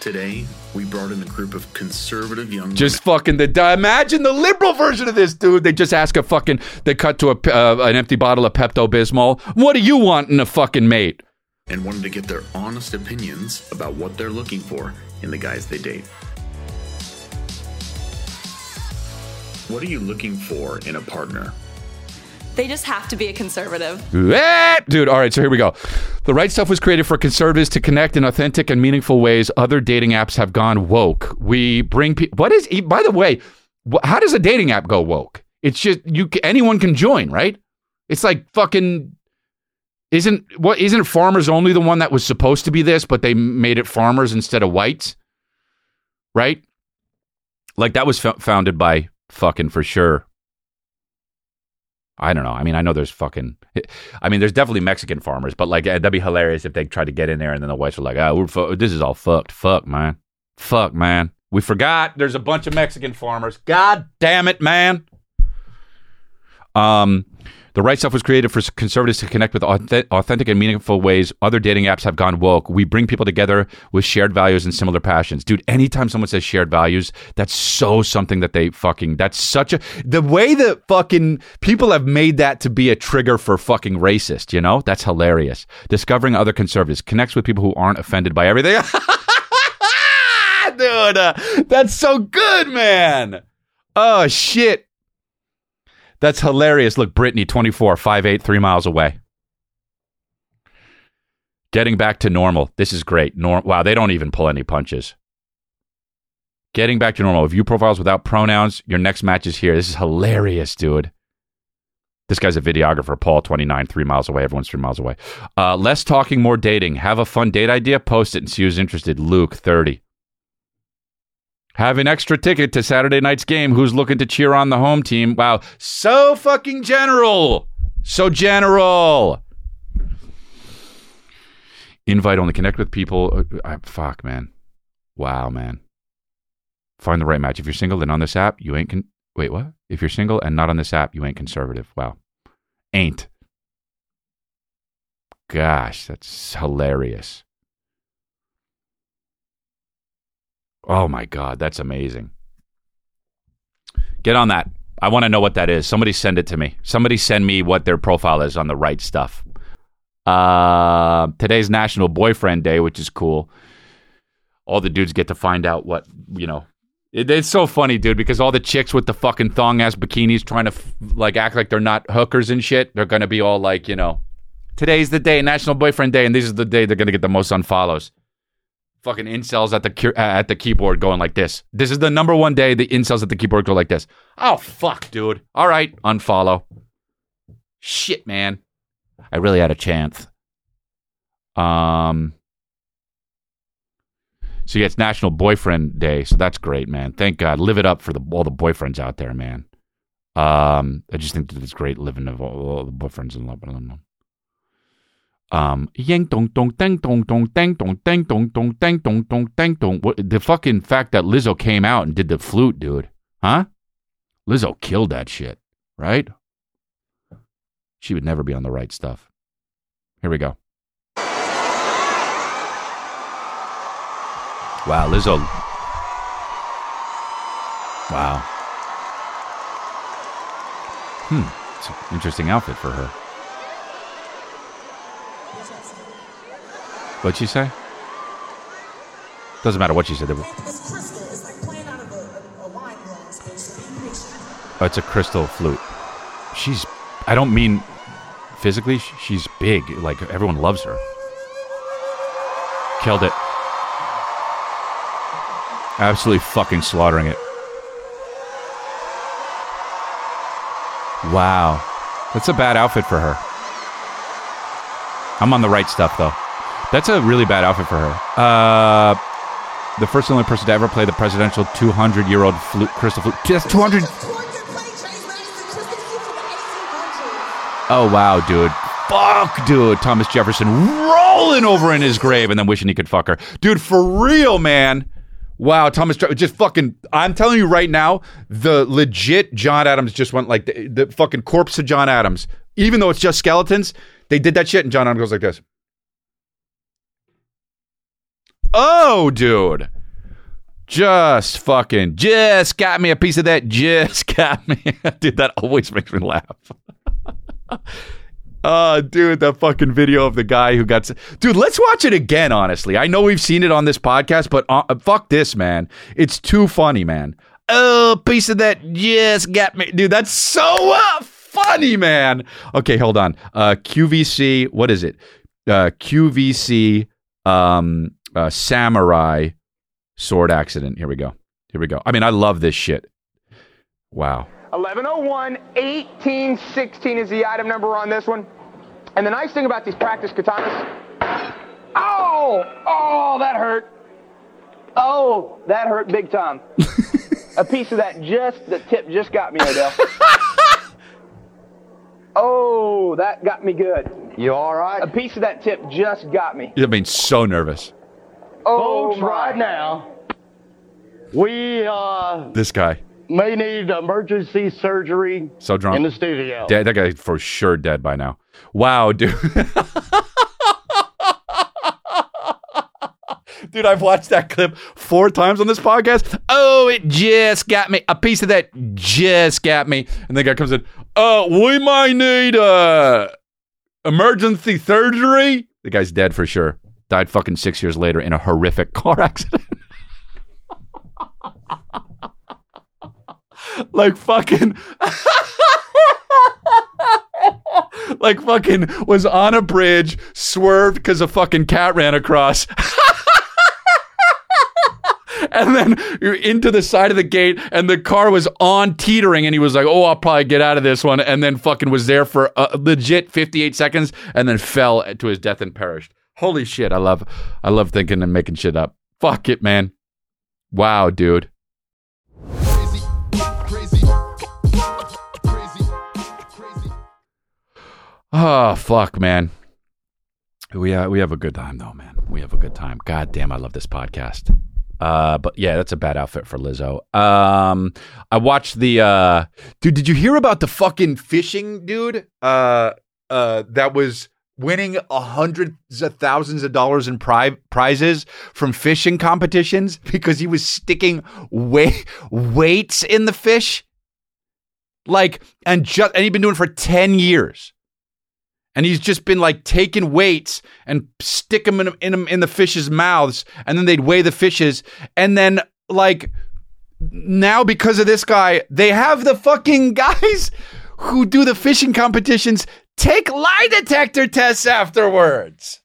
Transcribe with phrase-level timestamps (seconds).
[0.00, 4.72] Today, we brought in a group of conservative young Just fucking the imagine the liberal
[4.72, 5.62] version of this, dude.
[5.62, 8.88] They just ask a fucking they cut to a uh, an empty bottle of Pepto
[8.88, 9.40] Bismol.
[9.54, 11.22] What do you want in a fucking mate?
[11.68, 15.66] and wanted to get their honest opinions about what they're looking for in the guys
[15.66, 16.04] they date.
[19.72, 21.52] What are you looking for in a partner?
[22.56, 24.14] They just have to be a conservative.
[24.14, 25.72] Eh, Dude, all right, so here we go.
[26.24, 29.50] The right stuff was created for conservatives to connect in authentic and meaningful ways.
[29.56, 31.34] Other dating apps have gone woke.
[31.40, 32.36] We bring people.
[32.36, 32.68] What is?
[32.82, 33.40] By the way,
[34.04, 35.42] how does a dating app go woke?
[35.62, 36.28] It's just you.
[36.42, 37.56] Anyone can join, right?
[38.10, 39.16] It's like fucking.
[40.10, 40.78] Isn't what?
[40.78, 43.86] Isn't farmers only the one that was supposed to be this, but they made it
[43.86, 45.16] farmers instead of whites,
[46.34, 46.62] right?
[47.78, 50.26] Like that was fo- founded by fucking for sure
[52.18, 52.52] I don't know.
[52.52, 53.56] I mean, I know there's fucking.
[54.22, 57.12] I mean, there's definitely Mexican farmers, but like that'd be hilarious if they tried to
[57.12, 59.14] get in there and then the whites were like, "Ah, we're fu- this is all
[59.14, 59.50] fucked.
[59.50, 60.16] Fuck, man.
[60.56, 61.32] Fuck, man.
[61.50, 62.16] We forgot.
[62.16, 63.56] There's a bunch of Mexican farmers.
[63.64, 65.04] God damn it, man."
[66.74, 67.26] Um,
[67.74, 71.32] The right stuff was created for conservatives to connect with authentic and meaningful ways.
[71.40, 72.68] Other dating apps have gone woke.
[72.68, 75.42] We bring people together with shared values and similar passions.
[75.44, 79.80] Dude, anytime someone says shared values, that's so something that they fucking, that's such a,
[80.04, 84.52] the way that fucking people have made that to be a trigger for fucking racist,
[84.52, 84.82] you know?
[84.82, 85.66] That's hilarious.
[85.88, 88.82] Discovering other conservatives connects with people who aren't offended by everything.
[90.76, 91.34] Dude, uh,
[91.66, 93.42] that's so good, man.
[93.96, 94.86] Oh, shit.
[96.22, 96.96] That's hilarious.
[96.96, 99.18] Look, Brittany, 24, 5'8, three miles away.
[101.72, 102.70] Getting back to normal.
[102.76, 103.36] This is great.
[103.36, 105.16] Norm- wow, they don't even pull any punches.
[106.74, 107.44] Getting back to normal.
[107.48, 108.82] View profiles without pronouns.
[108.86, 109.74] Your next match is here.
[109.74, 111.10] This is hilarious, dude.
[112.28, 114.44] This guy's a videographer, Paul, 29, three miles away.
[114.44, 115.16] Everyone's three miles away.
[115.58, 116.94] Uh, less talking, more dating.
[116.96, 117.98] Have a fun date idea?
[117.98, 119.18] Post it and see who's interested.
[119.18, 120.01] Luke, 30.
[121.74, 123.74] Have an extra ticket to Saturday night's game.
[123.74, 125.34] Who's looking to cheer on the home team?
[125.34, 125.60] Wow.
[125.78, 127.68] So fucking general.
[128.02, 129.42] So general.
[132.06, 132.52] Invite only.
[132.52, 133.44] Connect with people.
[133.64, 134.52] Uh, fuck, man.
[135.16, 135.80] Wow, man.
[136.98, 137.58] Find the right match.
[137.58, 138.90] If you're single, and on this app, you ain't.
[138.90, 139.04] Con-
[139.34, 139.72] Wait, what?
[139.88, 141.90] If you're single and not on this app, you ain't conservative.
[141.96, 142.16] Wow.
[142.92, 143.28] Ain't.
[145.48, 147.44] Gosh, that's hilarious.
[150.86, 152.30] Oh my God, that's amazing.
[154.22, 154.68] Get on that.
[155.00, 155.86] I want to know what that is.
[155.86, 156.76] Somebody send it to me.
[156.82, 159.44] Somebody send me what their profile is on the right stuff.
[160.26, 163.50] Uh, today's National Boyfriend Day, which is cool.
[164.64, 166.64] All the dudes get to find out what, you know.
[167.12, 170.44] It, it's so funny, dude, because all the chicks with the fucking thong ass bikinis
[170.44, 173.40] trying to f- like act like they're not hookers and shit, they're going to be
[173.40, 174.20] all like, you know,
[174.76, 177.22] today's the day, National Boyfriend Day, and this is the day they're going to get
[177.22, 178.12] the most unfollows
[179.02, 181.62] fucking incels at the at the keyboard going like this.
[181.72, 184.06] This is the number one day the incels at the keyboard go like this.
[184.38, 185.42] Oh fuck, dude.
[185.54, 186.64] All right, unfollow.
[187.80, 188.58] Shit, man.
[189.32, 190.28] I really had a chance.
[191.56, 192.34] Um.
[194.64, 197.12] So yeah, it's National Boyfriend Day, so that's great, man.
[197.12, 197.60] Thank God.
[197.60, 199.66] Live it up for the all the boyfriends out there, man.
[200.34, 204.00] Um, I just think that it's great living of all, all the boyfriends in Lebanon.
[205.52, 209.48] Um, yang dong dong dang dong dong dang dong dang dong dong dang dong dong
[209.54, 210.00] dang dong.
[210.00, 213.10] What the fucking fact that Lizzo came out and did the flute, dude?
[213.42, 213.66] Huh?
[214.48, 215.58] Lizzo killed that shit,
[215.98, 216.26] right?
[218.00, 219.30] She would never be on the right stuff.
[220.22, 220.56] Here we go.
[224.88, 225.36] Wow, Lizzo.
[228.10, 228.42] Wow.
[231.28, 231.44] Hmm.
[231.78, 233.21] It's an interesting outfit for her.
[237.22, 237.70] What'd she say?
[239.62, 240.28] Doesn't matter what she said.
[244.80, 245.78] Oh, it's a crystal flute.
[246.56, 246.84] She's.
[247.28, 247.80] I don't mean
[248.58, 248.98] physically.
[248.98, 249.88] She's big.
[249.90, 250.98] Like everyone loves her.
[253.02, 253.32] Killed it.
[256.00, 257.36] Absolutely fucking slaughtering it.
[261.32, 261.80] Wow.
[262.34, 263.36] That's a bad outfit for her.
[265.40, 266.32] I'm on the right stuff though.
[266.92, 268.20] That's a really bad outfit for her.
[268.36, 269.14] Uh,
[269.98, 273.22] the first and only person to ever play the presidential 200 year old flute, crystal
[273.22, 273.34] flute.
[273.48, 274.02] That's 200.
[277.94, 278.72] Oh, wow, dude.
[279.08, 279.98] Fuck, dude.
[280.00, 283.36] Thomas Jefferson rolling over in his grave and then wishing he could fuck her.
[283.60, 285.08] Dude, for real, man.
[285.58, 286.94] Wow, Thomas, just fucking.
[287.12, 291.42] I'm telling you right now, the legit John Adams just went like the, the fucking
[291.42, 292.48] corpse of John Adams.
[292.76, 293.92] Even though it's just skeletons,
[294.28, 295.60] they did that shit, and John Adams goes like this.
[298.74, 299.88] Oh, dude.
[300.86, 303.68] Just fucking, just got me a piece of that.
[303.68, 304.82] Just got me.
[305.20, 306.72] dude, that always makes me laugh.
[308.64, 311.10] Oh, dude, that fucking video of the guy who got.
[311.40, 312.96] Dude, let's watch it again, honestly.
[312.96, 315.88] I know we've seen it on this podcast, but uh, fuck this, man.
[316.16, 317.36] It's too funny, man.
[317.68, 319.90] Oh, piece of that just got me.
[319.92, 322.44] Dude, that's so uh, funny, man.
[322.74, 323.34] Okay, hold on.
[323.54, 325.16] Uh, QVC, what is it?
[325.66, 327.06] Uh, QVC
[327.46, 329.50] um, uh, samurai
[330.16, 330.98] sword accident.
[330.98, 331.34] Here we go.
[331.70, 332.00] Here we go.
[332.04, 333.10] I mean, I love this shit.
[334.12, 334.46] Wow.
[334.70, 338.46] 1101 1816 is the item number on this one.
[339.16, 340.98] And the nice thing about these practice katanas.
[341.94, 342.64] Oh!
[342.86, 343.90] Oh, that hurt.
[344.96, 346.60] Oh, that hurt big time.
[347.56, 349.92] a piece of that just, the tip just got me, Odell.
[352.36, 354.10] oh, that got me good.
[354.36, 355.02] You all right?
[355.02, 356.72] A piece of that tip just got me.
[356.76, 357.92] I mean, so nervous.
[358.64, 360.08] Oh, Folks, right now,
[361.32, 363.00] we, uh, This guy.
[363.28, 365.96] may need emergency surgery So drunk.
[365.96, 366.66] in the studio.
[366.68, 368.38] Dead, that guy for sure dead by now.
[368.72, 369.34] Wow, dude.
[373.70, 376.38] Dude, I've watched that clip four times on this podcast.
[376.48, 378.02] Oh, it just got me.
[378.08, 380.06] A piece of that just got me.
[380.28, 380.84] And the guy comes in,
[381.16, 383.28] uh, we might need uh
[384.04, 385.68] emergency surgery.
[385.84, 386.78] The guy's dead for sure.
[387.12, 389.62] Died fucking six years later in a horrific car accident.
[393.92, 394.78] like fucking
[398.18, 402.66] like fucking was on a bridge, swerved because a fucking cat ran across.
[405.52, 409.44] and then you're into the side of the gate, and the car was on teetering,
[409.44, 411.90] and he was like, "Oh, I'll probably get out of this one," and then fucking
[411.90, 416.14] was there for a legit 58 seconds, and then fell to his death and perished.
[416.36, 416.92] Holy shit!
[416.92, 417.24] I love,
[417.62, 418.96] I love thinking and making shit up.
[419.20, 419.92] Fuck it, man.
[420.70, 421.50] Wow, dude.
[428.32, 429.50] Oh fuck, man.
[430.72, 432.16] We uh, we have a good time though, man.
[432.28, 432.98] We have a good time.
[433.04, 434.58] God damn, I love this podcast.
[435.00, 437.00] Uh, but yeah, that's a bad outfit for Lizzo.
[437.14, 437.92] Um,
[438.30, 439.44] I watched the uh,
[439.80, 439.94] dude.
[439.94, 442.26] Did you hear about the fucking fishing dude?
[442.40, 442.92] Uh,
[443.28, 444.28] uh, that was
[444.62, 450.66] winning hundreds of thousands of dollars in pri- prizes from fishing competitions because he was
[450.66, 453.84] sticking weight weights in the fish.
[455.06, 457.72] Like, and just and he'd been doing for ten years
[458.74, 462.90] and he's just been like taking weights and stick them in, in, in the fish's
[462.90, 464.82] mouths and then they'd weigh the fishes
[465.16, 466.30] and then like
[467.00, 470.50] now because of this guy they have the fucking guys
[470.98, 475.80] who do the fishing competitions take lie detector tests afterwards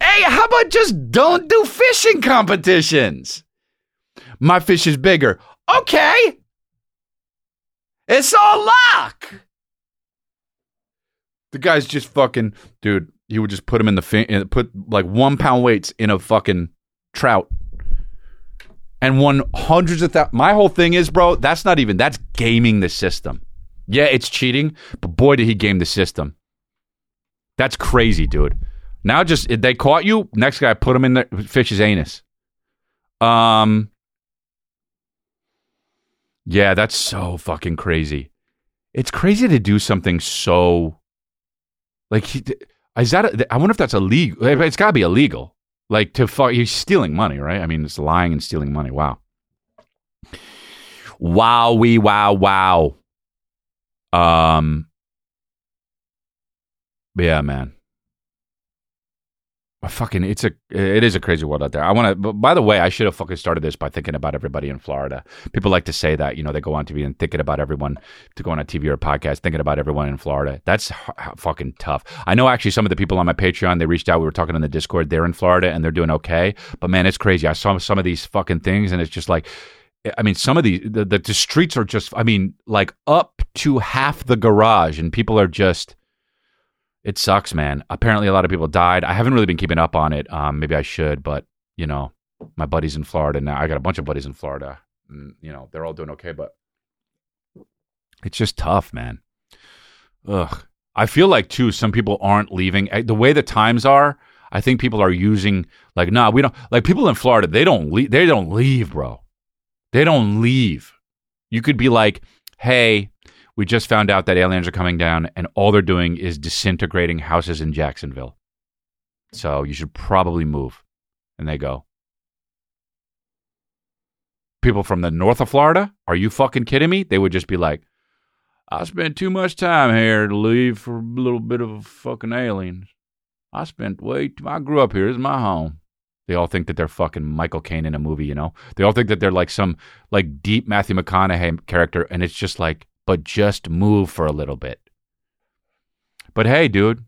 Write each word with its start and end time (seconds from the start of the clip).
hey 0.00 0.22
how 0.22 0.44
about 0.44 0.70
just 0.70 1.10
don't 1.10 1.48
do 1.48 1.64
fishing 1.64 2.20
competitions 2.20 3.44
my 4.40 4.60
fish 4.60 4.86
is 4.86 4.96
bigger 4.96 5.38
okay 5.68 6.38
it's 8.06 8.32
all 8.32 8.64
luck 8.64 9.42
the 11.52 11.58
guy's 11.58 11.86
just 11.86 12.08
fucking 12.08 12.54
dude. 12.82 13.10
He 13.28 13.38
would 13.38 13.50
just 13.50 13.66
put 13.66 13.80
him 13.80 13.88
in 13.88 13.94
the 13.94 14.02
fin- 14.02 14.48
put 14.48 14.70
like 14.88 15.06
one 15.06 15.36
pound 15.36 15.62
weights 15.62 15.92
in 15.98 16.10
a 16.10 16.18
fucking 16.18 16.68
trout, 17.14 17.48
and 19.00 19.20
won 19.20 19.42
hundreds 19.54 20.02
of 20.02 20.12
thousands. 20.12 20.34
My 20.34 20.52
whole 20.52 20.68
thing 20.68 20.94
is, 20.94 21.10
bro, 21.10 21.36
that's 21.36 21.64
not 21.64 21.78
even 21.78 21.96
that's 21.96 22.18
gaming 22.34 22.80
the 22.80 22.88
system. 22.88 23.42
Yeah, 23.88 24.04
it's 24.04 24.28
cheating, 24.28 24.76
but 25.00 25.08
boy, 25.08 25.36
did 25.36 25.46
he 25.46 25.54
game 25.54 25.78
the 25.78 25.86
system. 25.86 26.36
That's 27.56 27.76
crazy, 27.76 28.26
dude. 28.26 28.56
Now 29.02 29.24
just 29.24 29.48
they 29.48 29.74
caught 29.74 30.04
you, 30.04 30.28
next 30.34 30.60
guy 30.60 30.74
put 30.74 30.94
him 30.94 31.04
in 31.04 31.14
the 31.14 31.26
fish's 31.46 31.80
anus. 31.80 32.22
Um. 33.20 33.90
Yeah, 36.46 36.74
that's 36.74 36.96
so 36.96 37.36
fucking 37.36 37.76
crazy. 37.76 38.30
It's 38.94 39.10
crazy 39.10 39.48
to 39.48 39.58
do 39.58 39.78
something 39.78 40.18
so 40.18 40.98
like, 42.10 42.34
is 42.98 43.10
that? 43.10 43.24
A, 43.24 43.52
I 43.52 43.56
wonder 43.56 43.70
if 43.70 43.76
that's 43.76 43.94
illegal. 43.94 44.44
It's 44.46 44.76
got 44.76 44.88
to 44.88 44.92
be 44.92 45.02
illegal. 45.02 45.54
Like 45.90 46.14
to 46.14 46.26
fuck, 46.26 46.52
he's 46.52 46.70
stealing 46.70 47.14
money, 47.14 47.38
right? 47.38 47.60
I 47.60 47.66
mean, 47.66 47.84
it's 47.84 47.98
lying 47.98 48.32
and 48.32 48.42
stealing 48.42 48.72
money. 48.72 48.90
Wow. 48.90 49.18
Wow, 51.18 51.72
we 51.72 51.98
wow 51.98 52.32
wow. 52.32 52.94
Um. 54.12 54.88
Yeah, 57.16 57.40
man 57.42 57.74
fucking 59.86 60.24
it's 60.24 60.42
a 60.42 60.50
it 60.70 61.04
is 61.04 61.14
a 61.14 61.20
crazy 61.20 61.44
world 61.44 61.62
out 61.62 61.70
there. 61.70 61.84
I 61.84 61.92
want 61.92 62.20
to. 62.20 62.32
By 62.32 62.54
the 62.54 62.62
way, 62.62 62.80
I 62.80 62.88
should 62.88 63.06
have 63.06 63.14
fucking 63.14 63.36
started 63.36 63.62
this 63.62 63.76
by 63.76 63.88
thinking 63.88 64.16
about 64.16 64.34
everybody 64.34 64.68
in 64.68 64.78
Florida. 64.80 65.22
People 65.52 65.70
like 65.70 65.84
to 65.84 65.92
say 65.92 66.16
that 66.16 66.36
you 66.36 66.42
know 66.42 66.50
they 66.50 66.60
go 66.60 66.74
on 66.74 66.84
TV 66.84 67.04
and 67.04 67.16
thinking 67.18 67.40
about 67.40 67.60
everyone 67.60 67.96
to 68.34 68.42
go 68.42 68.50
on 68.50 68.58
a 68.58 68.64
TV 68.64 68.86
or 68.86 68.94
a 68.94 68.98
podcast 68.98 69.38
thinking 69.38 69.60
about 69.60 69.78
everyone 69.78 70.08
in 70.08 70.16
Florida. 70.16 70.60
That's 70.64 70.90
h- 70.90 70.96
fucking 71.36 71.74
tough. 71.78 72.02
I 72.26 72.34
know 72.34 72.48
actually 72.48 72.72
some 72.72 72.86
of 72.86 72.90
the 72.90 72.96
people 72.96 73.18
on 73.18 73.26
my 73.26 73.32
Patreon 73.32 73.78
they 73.78 73.86
reached 73.86 74.08
out. 74.08 74.18
We 74.18 74.24
were 74.24 74.32
talking 74.32 74.56
on 74.56 74.62
the 74.62 74.68
Discord. 74.68 75.10
They're 75.10 75.24
in 75.24 75.32
Florida 75.32 75.70
and 75.72 75.84
they're 75.84 75.92
doing 75.92 76.10
okay. 76.10 76.54
But 76.80 76.90
man, 76.90 77.06
it's 77.06 77.18
crazy. 77.18 77.46
I 77.46 77.52
saw 77.52 77.78
some 77.78 77.98
of 77.98 78.04
these 78.04 78.26
fucking 78.26 78.60
things 78.60 78.92
and 78.92 79.00
it's 79.00 79.10
just 79.10 79.28
like. 79.28 79.46
I 80.16 80.22
mean, 80.22 80.36
some 80.36 80.56
of 80.56 80.62
the, 80.62 80.78
the 80.88 81.04
the 81.04 81.34
streets 81.34 81.76
are 81.76 81.84
just. 81.84 82.12
I 82.16 82.22
mean, 82.22 82.54
like 82.66 82.94
up 83.08 83.37
to 83.54 83.78
half 83.78 84.24
the 84.24 84.36
garage, 84.36 84.98
and 84.98 85.12
people 85.12 85.38
are 85.38 85.48
just 85.48 85.96
it 87.04 87.16
sucks, 87.16 87.54
man. 87.54 87.84
Apparently, 87.90 88.28
a 88.28 88.32
lot 88.32 88.44
of 88.44 88.50
people 88.50 88.68
died. 88.68 89.04
I 89.04 89.12
haven't 89.12 89.32
really 89.32 89.46
been 89.46 89.56
keeping 89.56 89.78
up 89.78 89.96
on 89.96 90.12
it. 90.12 90.30
Um, 90.32 90.58
maybe 90.58 90.74
I 90.74 90.82
should, 90.82 91.22
but 91.22 91.46
you 91.76 91.86
know, 91.86 92.12
my 92.56 92.66
buddies 92.66 92.96
in 92.96 93.04
Florida 93.04 93.40
now. 93.40 93.58
I 93.58 93.66
got 93.66 93.76
a 93.76 93.80
bunch 93.80 93.98
of 93.98 94.04
buddies 94.04 94.26
in 94.26 94.32
Florida. 94.32 94.78
And, 95.08 95.34
you 95.40 95.52
know, 95.52 95.68
they're 95.72 95.84
all 95.84 95.92
doing 95.92 96.10
okay, 96.10 96.32
but 96.32 96.54
it's 98.24 98.36
just 98.36 98.56
tough, 98.56 98.92
man. 98.92 99.20
Ugh. 100.26 100.64
I 100.94 101.06
feel 101.06 101.28
like 101.28 101.48
too. 101.48 101.70
Some 101.70 101.92
people 101.92 102.18
aren't 102.20 102.52
leaving 102.52 102.88
the 103.04 103.14
way 103.14 103.32
the 103.32 103.42
times 103.42 103.86
are. 103.86 104.18
I 104.50 104.60
think 104.60 104.80
people 104.80 105.00
are 105.00 105.10
using 105.10 105.66
like, 105.94 106.10
nah, 106.10 106.30
we 106.30 106.42
don't 106.42 106.54
like 106.70 106.84
people 106.84 107.08
in 107.08 107.14
Florida. 107.14 107.46
They 107.46 107.64
don't 107.64 107.92
leave. 107.92 108.10
They 108.10 108.26
don't 108.26 108.50
leave, 108.50 108.90
bro. 108.90 109.22
They 109.92 110.04
don't 110.04 110.40
leave. 110.40 110.92
You 111.50 111.62
could 111.62 111.76
be 111.76 111.88
like, 111.88 112.22
hey, 112.58 113.10
we 113.58 113.66
just 113.66 113.88
found 113.88 114.08
out 114.08 114.26
that 114.26 114.36
aliens 114.36 114.68
are 114.68 114.70
coming 114.70 114.96
down 114.96 115.28
and 115.34 115.48
all 115.56 115.72
they're 115.72 115.82
doing 115.82 116.16
is 116.16 116.38
disintegrating 116.38 117.18
houses 117.18 117.60
in 117.60 117.72
Jacksonville. 117.72 118.36
So 119.32 119.64
you 119.64 119.72
should 119.72 119.92
probably 119.92 120.44
move. 120.44 120.84
And 121.40 121.48
they 121.48 121.58
go, 121.58 121.84
People 124.62 124.84
from 124.84 125.00
the 125.00 125.10
north 125.10 125.40
of 125.40 125.48
Florida? 125.48 125.92
Are 126.06 126.14
you 126.14 126.30
fucking 126.30 126.66
kidding 126.66 126.88
me? 126.88 127.02
They 127.02 127.18
would 127.18 127.32
just 127.32 127.48
be 127.48 127.56
like, 127.56 127.82
I 128.70 128.84
spent 128.84 129.16
too 129.16 129.28
much 129.28 129.56
time 129.56 129.92
here 129.92 130.28
to 130.28 130.36
leave 130.36 130.78
for 130.78 130.98
a 130.98 131.02
little 131.02 131.40
bit 131.40 131.60
of 131.60 131.84
fucking 131.84 132.32
aliens. 132.32 132.86
I 133.52 133.64
spent 133.64 134.00
way 134.00 134.28
too, 134.28 134.46
I 134.46 134.60
grew 134.60 134.80
up 134.80 134.92
here. 134.92 135.06
This 135.06 135.16
is 135.16 135.18
my 135.18 135.40
home. 135.40 135.80
They 136.28 136.34
all 136.34 136.46
think 136.46 136.68
that 136.68 136.76
they're 136.76 136.86
fucking 136.86 137.24
Michael 137.24 137.60
Caine 137.60 137.86
in 137.86 137.96
a 137.96 137.98
movie, 137.98 138.26
you 138.26 138.36
know? 138.36 138.54
They 138.76 138.84
all 138.84 138.92
think 138.92 139.08
that 139.08 139.18
they're 139.18 139.32
like 139.32 139.50
some 139.50 139.76
like 140.12 140.42
deep 140.42 140.68
Matthew 140.68 140.94
McConaughey 140.94 141.66
character, 141.66 142.02
and 142.02 142.22
it's 142.22 142.34
just 142.34 142.60
like, 142.60 142.86
but 143.08 143.24
just 143.24 143.70
move 143.70 144.10
for 144.10 144.26
a 144.26 144.32
little 144.32 144.54
bit. 144.54 144.80
But 146.34 146.44
hey, 146.44 146.68
dude, 146.68 147.06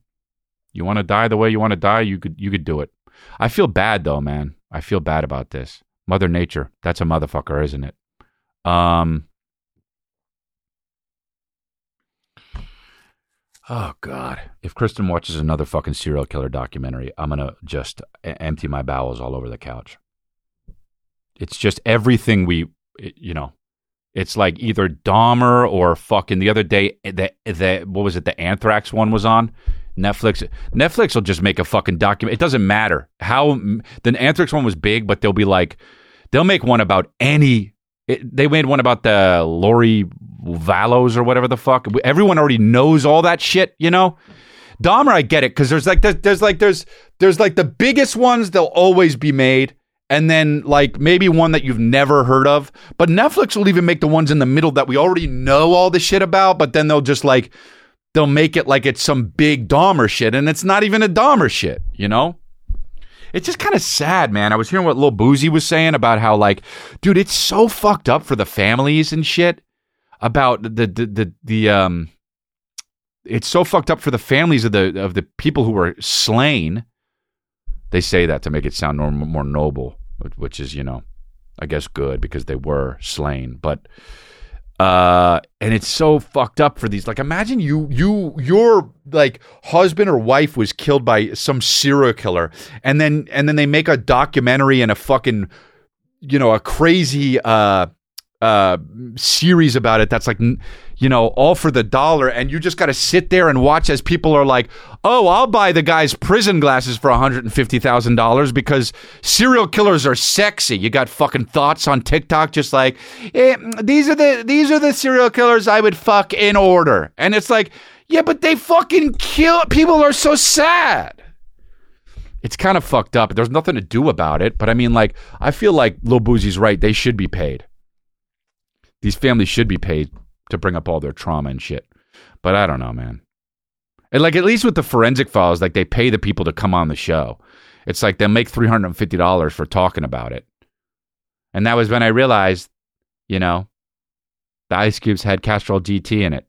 you 0.73 0.83
want 0.83 0.97
to 0.97 1.03
die 1.03 1.29
the 1.29 1.37
way 1.37 1.51
you 1.51 1.61
want 1.61 1.73
to 1.73 1.77
die, 1.77 2.01
you 2.01 2.19
could 2.19 2.37
you 2.39 2.51
could 2.51 2.65
do 2.65 2.81
it. 2.81 2.91
I 3.39 3.49
feel 3.49 3.67
bad 3.67 4.05
though, 4.05 4.23
man. 4.23 4.55
I 4.73 4.81
feel 4.81 5.01
bad 5.01 5.25
about 5.25 5.51
this. 5.51 5.83
Mother 6.07 6.27
Nature, 6.27 6.71
that's 6.83 7.03
a 7.03 7.05
motherfucker, 7.05 7.63
isn't 7.63 7.85
it? 7.85 7.95
Um 8.65 9.29
Oh 13.69 13.93
God! 14.01 14.41
If 14.63 14.75
Kristen 14.75 15.07
watches 15.07 15.37
another 15.37 15.67
fucking 15.67 15.95
serial 15.95 16.25
killer 16.25 16.49
documentary, 16.49 17.13
I'm 17.19 17.29
gonna 17.29 17.57
just 17.63 18.01
empty 18.25 18.69
my 18.69 18.81
bowels 18.81 19.21
all 19.21 19.37
over 19.37 19.51
the 19.51 19.59
couch. 19.59 19.99
It's 21.39 21.59
just 21.59 21.79
everything 21.85 22.47
we, 22.47 22.71
you 22.99 23.35
know, 23.35 23.53
it's 24.15 24.37
like 24.37 24.59
either 24.59 24.89
Dahmer 24.89 25.71
or 25.71 25.95
fucking 25.97 26.39
the 26.39 26.51
other 26.51 26.63
day 26.63 26.99
the 27.05 27.33
the 27.45 27.85
what 27.87 28.03
was 28.03 28.17
it 28.17 28.25
the 28.25 28.39
Anthrax 28.41 28.93
one 28.93 29.11
was 29.11 29.25
on 29.25 29.53
Netflix. 29.97 30.49
Netflix 30.75 31.15
will 31.15 31.23
just 31.23 31.43
make 31.43 31.59
a 31.59 31.65
fucking 31.65 31.99
document. 31.99 32.33
It 32.35 32.41
doesn't 32.41 32.67
matter 32.67 33.09
how 33.21 33.61
the 34.03 34.21
Anthrax 34.21 34.53
one 34.53 34.65
was 34.65 34.75
big, 34.75 35.07
but 35.07 35.21
they'll 35.21 35.33
be 35.33 35.45
like 35.45 35.77
they'll 36.33 36.45
make 36.45 36.65
one 36.65 36.81
about 36.81 37.13
any 37.21 37.75
It, 38.09 38.37
they 38.37 38.49
made 38.49 38.67
one 38.67 38.81
about 38.81 39.03
the 39.03 39.45
Lori 39.47 40.05
Vallows 40.43 41.17
or 41.17 41.23
whatever 41.23 41.47
the 41.47 41.57
fuck. 41.57 41.87
Everyone 42.03 42.39
already 42.39 42.59
knows 42.59 43.05
all 43.05 43.23
that 43.23 43.41
shit, 43.41 43.75
you 43.79 43.91
know. 43.91 44.17
Dahmer, 44.83 45.13
I 45.13 45.23
get 45.23 45.45
it 45.45 45.51
because 45.51 45.69
there's 45.69 45.87
like 45.87 46.01
there's, 46.01 46.17
there's 46.17 46.43
like 46.43 46.59
there's 46.59 46.87
there's 47.19 47.39
like 47.39 47.55
the 47.55 47.65
biggest 47.65 48.17
ones 48.17 48.51
they'll 48.51 48.65
always 48.65 49.15
be 49.15 49.31
made, 49.31 49.75
and 50.11 50.29
then 50.29 50.61
like 50.63 50.99
maybe 50.99 51.29
one 51.29 51.53
that 51.53 51.65
you've 51.65 51.79
never 51.79 52.25
heard 52.25 52.47
of. 52.47 52.71
But 52.99 53.09
Netflix 53.09 53.57
will 53.57 53.69
even 53.69 53.87
make 53.87 54.01
the 54.01 54.09
ones 54.09 54.31
in 54.31 54.41
the 54.41 54.47
middle 54.47 54.73
that 54.73 54.89
we 54.89 54.97
already 54.97 55.29
know 55.29 55.73
all 55.73 55.89
the 55.89 56.01
shit 56.01 56.21
about, 56.21 56.59
but 56.59 56.73
then 56.73 56.89
they'll 56.89 57.01
just 57.01 57.25
like 57.25 57.51
they'll 58.13 58.27
make 58.27 58.57
it 58.57 58.67
like 58.67 58.85
it's 58.85 59.03
some 59.03 59.27
big 59.27 59.69
Dahmer 59.69 60.11
shit, 60.11 60.35
and 60.35 60.49
it's 60.49 60.65
not 60.65 60.83
even 60.83 61.03
a 61.03 61.09
Dahmer 61.09 61.51
shit, 61.51 61.81
you 61.95 62.09
know. 62.09 62.37
It's 63.33 63.47
just 63.47 63.61
kind 63.61 63.77
of 63.77 63.83
sad, 63.83 64.33
man. 64.33 64.53
I 64.53 64.57
was 64.57 64.69
hearing 64.69 64.85
what 64.85 64.97
Lil 64.97 65.13
Boosie 65.13 65.49
was 65.49 65.65
saying 65.65 65.95
about 65.95 66.19
how, 66.19 66.35
like, 66.35 66.63
dude, 67.01 67.17
it's 67.17 67.33
so 67.33 67.69
fucked 67.69 68.09
up 68.09 68.25
for 68.25 68.35
the 68.35 68.45
families 68.45 69.13
and 69.13 69.25
shit. 69.25 69.63
About 70.23 70.63
the 70.63 70.69
the 70.69 71.07
the, 71.07 71.33
the 71.43 71.71
um, 71.71 72.11
it's 73.25 73.47
so 73.47 73.65
fucked 73.65 73.91
up 73.91 74.01
for 74.01 74.11
the 74.11 74.19
families 74.19 74.65
of 74.65 74.73
the 74.73 75.01
of 75.01 75.15
the 75.15 75.23
people 75.39 75.65
who 75.65 75.71
were 75.71 75.95
slain. 76.01 76.85
They 77.91 78.01
say 78.01 78.27
that 78.27 78.43
to 78.43 78.51
make 78.51 78.67
it 78.67 78.75
sound 78.75 78.99
more, 78.99 79.11
more 79.11 79.45
noble, 79.45 80.00
which 80.37 80.61
is 80.61 80.75
you 80.75 80.85
know, 80.85 81.03
I 81.59 81.67
guess 81.67 81.89
good 81.89 82.21
because 82.21 82.47
they 82.47 82.57
were 82.57 82.99
slain, 83.01 83.59
but 83.61 83.87
uh, 84.81 85.41
and 85.61 85.75
it's 85.75 85.87
so 85.87 86.19
fucked 86.19 86.59
up 86.59 86.79
for 86.79 86.89
these. 86.89 87.07
Like, 87.07 87.19
imagine 87.19 87.61
you, 87.61 87.87
you, 87.91 88.35
your 88.39 88.91
like 89.13 89.41
husband 89.65 90.09
or 90.09 90.17
wife 90.17 90.57
was 90.57 90.73
killed 90.73 91.05
by 91.05 91.35
some 91.35 91.61
serial 91.61 92.15
killer, 92.15 92.51
and 92.83 92.99
then 92.99 93.29
and 93.31 93.47
then 93.47 93.57
they 93.57 93.67
make 93.67 93.89
a 93.89 93.99
documentary 93.99 94.81
and 94.81 94.91
a 94.91 94.95
fucking, 94.95 95.51
you 96.21 96.39
know, 96.39 96.55
a 96.55 96.61
crazy 96.61 97.39
uh 97.41 97.89
uh 98.41 98.79
series 99.17 99.77
about 99.77 100.01
it. 100.01 100.11
That's 100.11 100.27
like 100.27 100.39
you 101.01 101.09
know, 101.09 101.29
all 101.29 101.55
for 101.55 101.71
the 101.71 101.83
dollar, 101.83 102.29
and 102.29 102.51
you 102.51 102.61
just 102.61 102.77
got 102.77 102.87
to 102.87 102.95
sit 102.95 103.31
there 103.31 103.49
and 103.49 103.63
watch 103.63 103.89
as 103.89 104.03
people 104.03 104.35
are 104.35 104.45
like, 104.45 104.69
"Oh, 105.03 105.29
I'll 105.29 105.47
buy 105.47 105.73
the 105.73 105.83
guy's 105.83 106.15
prison 106.15 106.61
glasses 106.61 106.99
for 106.99 107.11
one 107.11 107.19
hundred 107.19 107.45
and 107.45 107.53
fifty 107.53 107.79
thousand 107.79 108.17
dollars 108.17 108.53
because 108.53 108.93
serial 109.23 109.67
killers 109.67 110.07
are 110.07 110.15
sexy." 110.15 110.77
You 110.77 110.91
got 110.91 111.09
fucking 111.09 111.47
thoughts 111.47 111.89
on 111.89 112.03
TikTok, 112.03 112.53
just 112.53 112.73
like, 112.73 112.97
eh, 113.35 113.57
"These 113.83 114.09
are 114.09 114.15
the 114.15 114.45
these 114.47 114.71
are 114.71 114.79
the 114.79 114.93
serial 114.93 115.31
killers 115.31 115.67
I 115.67 115.81
would 115.81 115.97
fuck 115.97 116.35
in 116.35 116.55
order," 116.55 117.13
and 117.17 117.35
it's 117.35 117.49
like, 117.49 117.71
"Yeah, 118.09 118.23
but 118.23 118.43
they 118.43 118.55
fucking 118.55 119.15
kill 119.15 119.63
people 119.71 120.03
are 120.03 120.13
so 120.13 120.35
sad." 120.35 121.23
It's 122.43 122.57
kind 122.57 122.77
of 122.77 122.85
fucked 122.85 123.17
up. 123.17 123.35
There's 123.35 123.51
nothing 123.51 123.75
to 123.75 123.83
do 123.83 124.09
about 124.09 124.41
it, 124.43 124.57
but 124.57 124.69
I 124.71 124.75
mean, 124.75 124.95
like, 124.95 125.15
I 125.41 125.51
feel 125.51 125.73
like 125.75 125.97
Lil 126.03 126.21
Boosie's 126.21 126.59
right. 126.59 126.81
They 126.81 126.93
should 126.93 127.17
be 127.17 127.29
paid. 127.29 127.65
These 129.03 129.17
families 129.17 129.49
should 129.49 129.69
be 129.69 129.79
paid 129.79 130.11
to 130.51 130.59
bring 130.59 130.77
up 130.77 130.89
all 130.89 131.01
their 131.01 131.13
trauma 131.13 131.51
and 131.51 131.63
shit. 131.63 131.87
But 132.43 132.55
I 132.55 132.67
don't 132.67 132.81
know, 132.81 132.93
man. 132.93 133.21
And 134.13 134.23
like 134.23 134.37
at 134.37 134.45
least 134.45 134.65
with 134.65 134.75
the 134.75 134.83
forensic 134.83 135.29
files, 135.29 135.63
like 135.63 135.75
they 135.75 135.85
pay 135.85 136.11
the 136.11 136.19
people 136.19 136.45
to 136.45 136.53
come 136.53 136.75
on 136.75 136.89
the 136.89 136.97
show. 136.97 137.39
It's 137.87 138.03
like 138.03 138.19
they'll 138.19 138.29
make 138.29 138.49
three 138.49 138.69
hundred 138.69 138.89
and 138.89 138.97
fifty 138.97 139.17
dollars 139.17 139.53
for 139.53 139.67
talking 139.67 140.05
about 140.05 140.33
it. 140.33 140.47
And 141.55 141.67
that 141.67 141.77
was 141.77 141.89
when 141.89 142.03
I 142.03 142.09
realized, 142.09 142.69
you 143.29 143.39
know, 143.39 143.69
the 144.69 144.77
ice 144.77 144.99
cubes 144.99 145.23
had 145.23 145.43
Castrol 145.43 145.81
GT 145.81 146.23
in 146.23 146.33
it. 146.33 146.47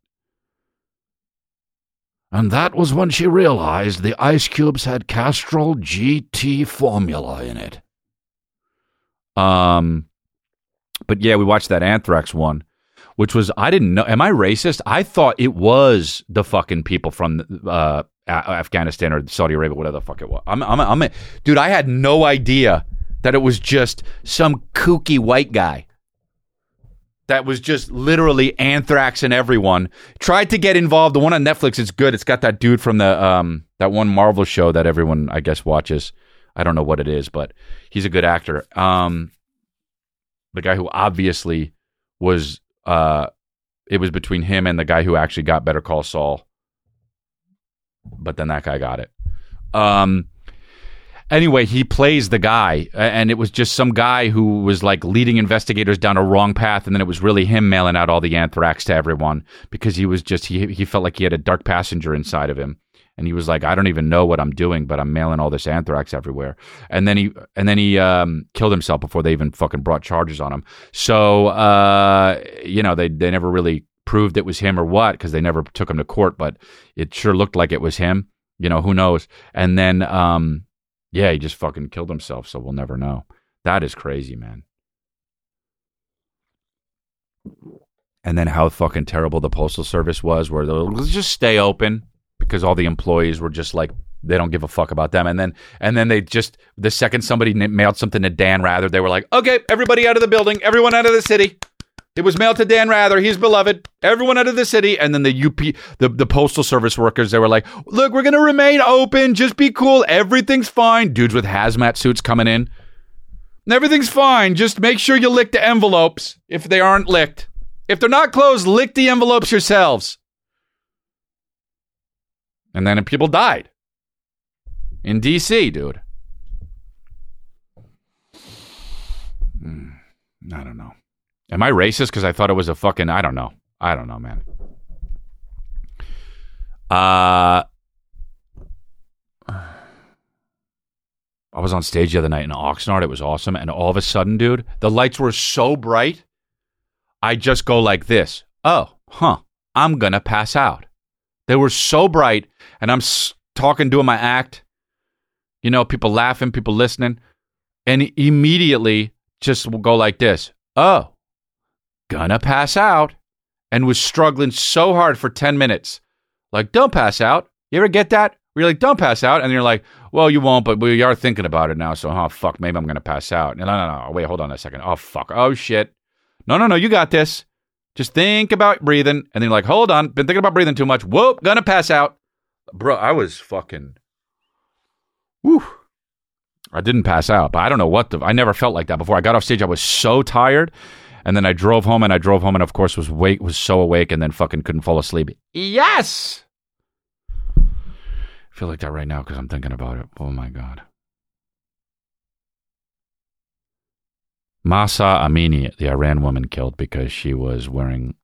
And 2.31 2.49
that 2.51 2.75
was 2.75 2.93
when 2.93 3.09
she 3.09 3.27
realized 3.27 4.01
the 4.01 4.15
ice 4.21 4.47
cubes 4.47 4.85
had 4.85 5.07
Castrol 5.07 5.75
GT 5.75 6.65
formula 6.65 7.43
in 7.43 7.57
it. 7.57 7.81
Um, 9.35 10.05
but 11.07 11.21
yeah, 11.21 11.35
we 11.35 11.43
watched 11.43 11.69
that 11.69 11.83
Anthrax 11.83 12.33
one 12.33 12.63
which 13.15 13.35
was 13.35 13.51
I 13.57 13.69
didn't 13.69 13.93
know. 13.93 14.05
Am 14.07 14.21
I 14.21 14.31
racist? 14.31 14.81
I 14.85 15.03
thought 15.03 15.35
it 15.37 15.53
was 15.53 16.23
the 16.29 16.43
fucking 16.43 16.83
people 16.83 17.11
from 17.11 17.61
uh, 17.67 18.03
Afghanistan 18.27 19.13
or 19.13 19.27
Saudi 19.27 19.53
Arabia, 19.53 19.75
whatever 19.75 19.99
the 19.99 20.01
fuck 20.01 20.21
it 20.21 20.29
was. 20.29 20.41
I'm, 20.47 20.63
I'm, 20.63 20.79
I'm, 20.79 21.01
a, 21.01 21.11
dude. 21.43 21.57
I 21.57 21.69
had 21.69 21.87
no 21.87 22.23
idea 22.23 22.85
that 23.21 23.35
it 23.35 23.39
was 23.39 23.59
just 23.59 24.03
some 24.23 24.63
kooky 24.73 25.19
white 25.19 25.51
guy 25.51 25.85
that 27.27 27.45
was 27.45 27.59
just 27.59 27.91
literally 27.91 28.57
anthrax 28.59 29.23
and 29.23 29.33
everyone 29.33 29.89
tried 30.19 30.49
to 30.49 30.57
get 30.57 30.75
involved. 30.75 31.15
The 31.15 31.19
one 31.19 31.33
on 31.33 31.45
Netflix 31.45 31.79
is 31.79 31.91
good. 31.91 32.13
It's 32.13 32.23
got 32.23 32.41
that 32.41 32.59
dude 32.59 32.81
from 32.81 32.97
the 32.97 33.23
um 33.23 33.65
that 33.79 33.91
one 33.91 34.07
Marvel 34.07 34.45
show 34.45 34.71
that 34.71 34.85
everyone 34.85 35.29
I 35.29 35.39
guess 35.39 35.63
watches. 35.63 36.11
I 36.55 36.63
don't 36.63 36.75
know 36.75 36.83
what 36.83 36.99
it 36.99 37.07
is, 37.07 37.29
but 37.29 37.53
he's 37.89 38.03
a 38.03 38.09
good 38.09 38.25
actor. 38.25 38.65
Um, 38.75 39.31
the 40.53 40.61
guy 40.61 40.75
who 40.75 40.89
obviously 40.91 41.73
was 42.19 42.59
uh, 42.85 43.27
it 43.87 43.97
was 43.97 44.11
between 44.11 44.41
him 44.41 44.67
and 44.67 44.79
the 44.79 44.85
guy 44.85 45.03
who 45.03 45.15
actually 45.15 45.43
got 45.43 45.65
Better 45.65 45.81
Call 45.81 46.03
Saul. 46.03 46.47
But 48.05 48.37
then 48.37 48.47
that 48.47 48.63
guy 48.63 48.77
got 48.77 48.99
it. 48.99 49.11
Um, 49.73 50.27
anyway, 51.29 51.65
he 51.65 51.83
plays 51.83 52.29
the 52.29 52.39
guy, 52.39 52.87
and 52.93 53.29
it 53.29 53.37
was 53.37 53.51
just 53.51 53.75
some 53.75 53.93
guy 53.93 54.29
who 54.29 54.61
was 54.63 54.81
like 54.81 55.03
leading 55.03 55.37
investigators 55.37 55.97
down 55.97 56.17
a 56.17 56.23
wrong 56.23 56.53
path, 56.53 56.87
and 56.87 56.95
then 56.95 57.01
it 57.01 57.07
was 57.07 57.21
really 57.21 57.45
him 57.45 57.69
mailing 57.69 57.95
out 57.95 58.09
all 58.09 58.21
the 58.21 58.35
anthrax 58.35 58.83
to 58.85 58.93
everyone 58.93 59.45
because 59.69 59.95
he 59.95 60.05
was 60.05 60.21
just 60.23 60.45
he 60.45 60.67
he 60.67 60.85
felt 60.85 61.03
like 61.03 61.17
he 61.17 61.23
had 61.23 61.33
a 61.33 61.37
dark 61.37 61.63
passenger 61.63 62.15
inside 62.15 62.49
of 62.49 62.57
him 62.57 62.79
and 63.21 63.27
he 63.27 63.33
was 63.33 63.47
like, 63.47 63.63
I 63.63 63.75
don't 63.75 63.85
even 63.85 64.09
know 64.09 64.25
what 64.25 64.39
I'm 64.39 64.49
doing, 64.49 64.87
but 64.87 64.99
I'm 64.99 65.13
mailing 65.13 65.39
all 65.39 65.51
this 65.51 65.67
anthrax 65.67 66.11
everywhere. 66.11 66.55
And 66.89 67.07
then 67.07 67.17
he 67.17 67.31
and 67.55 67.69
then 67.69 67.77
he 67.77 67.99
um, 67.99 68.45
killed 68.55 68.71
himself 68.71 68.99
before 68.99 69.21
they 69.21 69.31
even 69.31 69.51
fucking 69.51 69.81
brought 69.81 70.01
charges 70.01 70.41
on 70.41 70.51
him. 70.51 70.63
So 70.91 71.47
uh, 71.47 72.43
you 72.65 72.81
know 72.81 72.95
they 72.95 73.09
they 73.09 73.29
never 73.29 73.51
really 73.51 73.85
proved 74.05 74.37
it 74.37 74.45
was 74.45 74.57
him 74.57 74.79
or 74.79 74.85
what 74.85 75.11
because 75.11 75.33
they 75.33 75.39
never 75.39 75.61
took 75.61 75.91
him 75.91 75.97
to 75.97 76.03
court, 76.03 76.35
but 76.35 76.57
it 76.95 77.13
sure 77.13 77.35
looked 77.35 77.55
like 77.55 77.71
it 77.71 77.79
was 77.79 77.97
him. 77.97 78.27
You 78.57 78.69
know 78.69 78.81
who 78.81 78.95
knows? 78.95 79.27
And 79.53 79.77
then 79.77 80.01
um, 80.01 80.65
yeah, 81.11 81.31
he 81.31 81.37
just 81.37 81.55
fucking 81.57 81.89
killed 81.89 82.09
himself. 82.09 82.47
So 82.47 82.57
we'll 82.57 82.73
never 82.73 82.97
know. 82.97 83.25
That 83.65 83.83
is 83.83 83.93
crazy, 83.93 84.35
man. 84.35 84.63
And 88.23 88.35
then 88.35 88.47
how 88.47 88.69
fucking 88.69 89.05
terrible 89.05 89.41
the 89.41 89.49
postal 89.51 89.83
service 89.83 90.23
was, 90.23 90.49
where 90.49 90.65
they'll 90.65 90.89
just 91.03 91.31
stay 91.31 91.59
open 91.59 92.07
because 92.41 92.63
all 92.63 92.75
the 92.75 92.85
employees 92.85 93.39
were 93.39 93.49
just 93.49 93.73
like 93.73 93.91
they 94.23 94.37
don't 94.37 94.51
give 94.51 94.63
a 94.63 94.67
fuck 94.67 94.91
about 94.91 95.11
them. 95.11 95.25
And 95.27 95.39
then 95.39 95.53
and 95.79 95.97
then 95.97 96.07
they 96.07 96.21
just 96.21 96.57
the 96.77 96.91
second 96.91 97.21
somebody 97.21 97.53
mailed 97.53 97.97
something 97.97 98.21
to 98.21 98.29
Dan 98.29 98.61
Rather, 98.61 98.89
they 98.89 98.99
were 98.99 99.09
like, 99.09 99.25
okay, 99.33 99.59
everybody 99.69 100.07
out 100.07 100.17
of 100.17 100.21
the 100.21 100.27
building, 100.27 100.61
everyone 100.63 100.93
out 100.93 101.05
of 101.05 101.13
the 101.13 101.21
city. 101.21 101.57
It 102.17 102.21
was 102.21 102.37
mailed 102.37 102.57
to 102.57 102.65
Dan 102.65 102.89
Rather. 102.89 103.21
He's 103.21 103.37
beloved. 103.37 103.87
Everyone 104.03 104.37
out 104.37 104.47
of 104.47 104.57
the 104.57 104.65
city. 104.65 104.99
And 104.99 105.13
then 105.13 105.23
the 105.23 105.45
UP, 105.45 105.55
the, 105.99 106.09
the 106.09 106.25
postal 106.25 106.61
service 106.61 106.97
workers, 106.97 107.31
they 107.31 107.39
were 107.39 107.47
like, 107.47 107.65
look, 107.85 108.11
we're 108.11 108.21
going 108.21 108.33
to 108.33 108.41
remain 108.41 108.81
open. 108.81 109.33
Just 109.33 109.55
be 109.55 109.71
cool. 109.71 110.03
Everything's 110.09 110.67
fine. 110.67 111.13
Dudes 111.13 111.33
with 111.33 111.45
hazmat 111.45 111.95
suits 111.95 112.19
coming 112.19 112.47
in. 112.47 112.69
Everything's 113.69 114.09
fine. 114.09 114.55
Just 114.55 114.81
make 114.81 114.99
sure 114.99 115.15
you 115.15 115.29
lick 115.29 115.53
the 115.53 115.65
envelopes 115.65 116.37
if 116.49 116.65
they 116.65 116.81
aren't 116.81 117.07
licked. 117.07 117.47
If 117.87 118.01
they're 118.01 118.09
not 118.09 118.33
closed, 118.33 118.67
lick 118.67 118.93
the 118.93 119.07
envelopes 119.07 119.51
yourselves. 119.51 120.17
And 122.73 122.87
then 122.87 123.03
people 123.03 123.27
died 123.27 123.69
in 125.03 125.19
DC, 125.19 125.73
dude. 125.73 126.01
Mm, 129.63 129.93
I 130.53 130.63
don't 130.63 130.77
know. 130.77 130.93
Am 131.51 131.61
I 131.61 131.71
racist 131.71 132.07
because 132.07 132.23
I 132.23 132.31
thought 132.31 132.49
it 132.49 132.53
was 132.53 132.69
a 132.69 132.75
fucking? 132.75 133.09
I 133.09 133.21
don't 133.21 133.35
know. 133.35 133.53
I 133.79 133.95
don't 133.95 134.07
know, 134.07 134.19
man. 134.19 134.41
Uh, 136.89 137.63
I 141.53 141.59
was 141.59 141.73
on 141.73 141.83
stage 141.83 142.13
the 142.13 142.19
other 142.19 142.29
night 142.29 142.45
in 142.45 142.51
Oxnard. 142.51 143.03
It 143.03 143.09
was 143.09 143.21
awesome, 143.21 143.55
and 143.55 143.69
all 143.69 143.89
of 143.89 143.97
a 143.97 144.01
sudden, 144.01 144.37
dude, 144.37 144.65
the 144.79 144.89
lights 144.89 145.19
were 145.19 145.31
so 145.31 145.75
bright. 145.75 146.23
I 147.21 147.35
just 147.35 147.65
go 147.65 147.79
like 147.79 148.07
this. 148.07 148.43
Oh, 148.63 148.95
huh. 149.09 149.39
I'm 149.75 149.99
gonna 149.99 150.19
pass 150.19 150.55
out. 150.55 150.85
They 151.47 151.55
were 151.55 151.69
so 151.69 152.07
bright, 152.07 152.47
and 152.79 152.91
I'm 152.91 153.01
talking, 153.55 153.89
doing 153.89 154.05
my 154.05 154.17
act. 154.17 154.63
You 155.63 155.69
know, 155.69 155.85
people 155.85 156.11
laughing, 156.11 156.51
people 156.51 156.73
listening, 156.73 157.19
and 157.85 158.11
immediately 158.17 159.11
just 159.39 159.67
will 159.67 159.79
go 159.79 159.95
like 159.95 160.17
this. 160.19 160.51
Oh, 160.75 161.09
gonna 162.09 162.39
pass 162.39 162.77
out, 162.77 163.15
and 163.71 163.85
was 163.85 163.99
struggling 163.99 164.51
so 164.51 164.93
hard 164.93 165.17
for 165.17 165.29
ten 165.29 165.57
minutes. 165.57 166.01
Like, 166.51 166.71
don't 166.71 166.91
pass 166.91 167.21
out. 167.21 167.49
You 167.71 167.77
ever 167.77 167.87
get 167.87 168.09
that? 168.09 168.35
Where 168.53 168.63
you're 168.63 168.69
like, 168.69 168.79
don't 168.79 168.99
pass 168.99 169.23
out, 169.23 169.41
and 169.41 169.51
you're 169.51 169.61
like, 169.61 169.83
well, 170.11 170.29
you 170.29 170.41
won't, 170.41 170.65
but 170.65 170.79
we 170.79 171.01
are 171.01 171.15
thinking 171.15 171.45
about 171.45 171.69
it 171.69 171.77
now. 171.77 171.93
So, 171.93 172.09
oh 172.09 172.27
fuck, 172.27 172.59
maybe 172.59 172.77
I'm 172.77 172.85
gonna 172.85 172.99
pass 173.01 173.31
out. 173.31 173.57
No, 173.57 173.65
no, 173.65 174.05
no, 174.05 174.11
wait, 174.11 174.25
hold 174.25 174.41
on 174.41 174.51
a 174.51 174.57
second. 174.57 174.81
Oh 174.83 174.95
fuck, 174.95 175.31
oh 175.33 175.53
shit. 175.53 175.93
No, 176.47 176.57
no, 176.57 176.67
no, 176.67 176.75
you 176.75 176.89
got 176.89 177.11
this. 177.11 177.45
Just 177.95 178.13
think 178.13 178.51
about 178.51 178.83
breathing. 178.83 179.17
And 179.17 179.41
then 179.41 179.43
you're 179.43 179.51
like, 179.51 179.65
hold 179.65 179.91
on, 179.91 180.09
been 180.09 180.27
thinking 180.27 180.39
about 180.39 180.53
breathing 180.53 180.75
too 180.75 180.85
much. 180.85 181.03
Whoop, 181.03 181.41
gonna 181.43 181.61
pass 181.61 181.89
out. 181.89 182.17
Bro, 182.73 182.95
I 182.95 183.11
was 183.11 183.37
fucking. 183.37 183.95
Whew. 185.41 185.63
I 186.73 186.81
didn't 186.81 187.03
pass 187.03 187.29
out, 187.29 187.51
but 187.51 187.59
I 187.59 187.69
don't 187.69 187.79
know 187.79 187.87
what 187.87 188.11
the. 188.11 188.19
I 188.19 188.31
never 188.31 188.53
felt 188.53 188.73
like 188.73 188.87
that 188.87 188.97
before. 188.97 189.17
I 189.17 189.21
got 189.21 189.35
off 189.35 189.43
stage, 189.43 189.61
I 189.61 189.65
was 189.65 189.81
so 189.81 190.21
tired. 190.21 190.71
And 191.23 191.37
then 191.37 191.45
I 191.45 191.53
drove 191.53 191.85
home, 191.85 192.01
and 192.01 192.11
I 192.11 192.17
drove 192.17 192.41
home, 192.41 192.55
and 192.55 192.63
of 192.63 192.73
course 192.73 192.97
was 192.97 193.11
wake 193.11 193.41
was 193.41 193.57
so 193.57 193.79
awake, 193.79 194.11
and 194.11 194.23
then 194.23 194.31
fucking 194.31 194.63
couldn't 194.63 194.81
fall 194.81 194.97
asleep. 194.97 195.29
Yes. 195.53 196.45
I 197.57 197.63
feel 198.51 198.67
like 198.67 198.79
that 198.79 198.91
right 198.91 199.07
now 199.07 199.21
because 199.21 199.37
I'm 199.37 199.47
thinking 199.47 199.71
about 199.71 199.97
it. 199.97 200.07
Oh 200.19 200.31
my 200.31 200.49
god. 200.49 200.81
Mahsa 204.63 205.19
Amini, 205.23 205.75
the 205.77 205.89
Iran 205.89 206.21
woman 206.21 206.47
killed 206.47 206.77
because 206.77 207.11
she 207.11 207.33
was 207.33 207.67
wearing. 207.69 208.15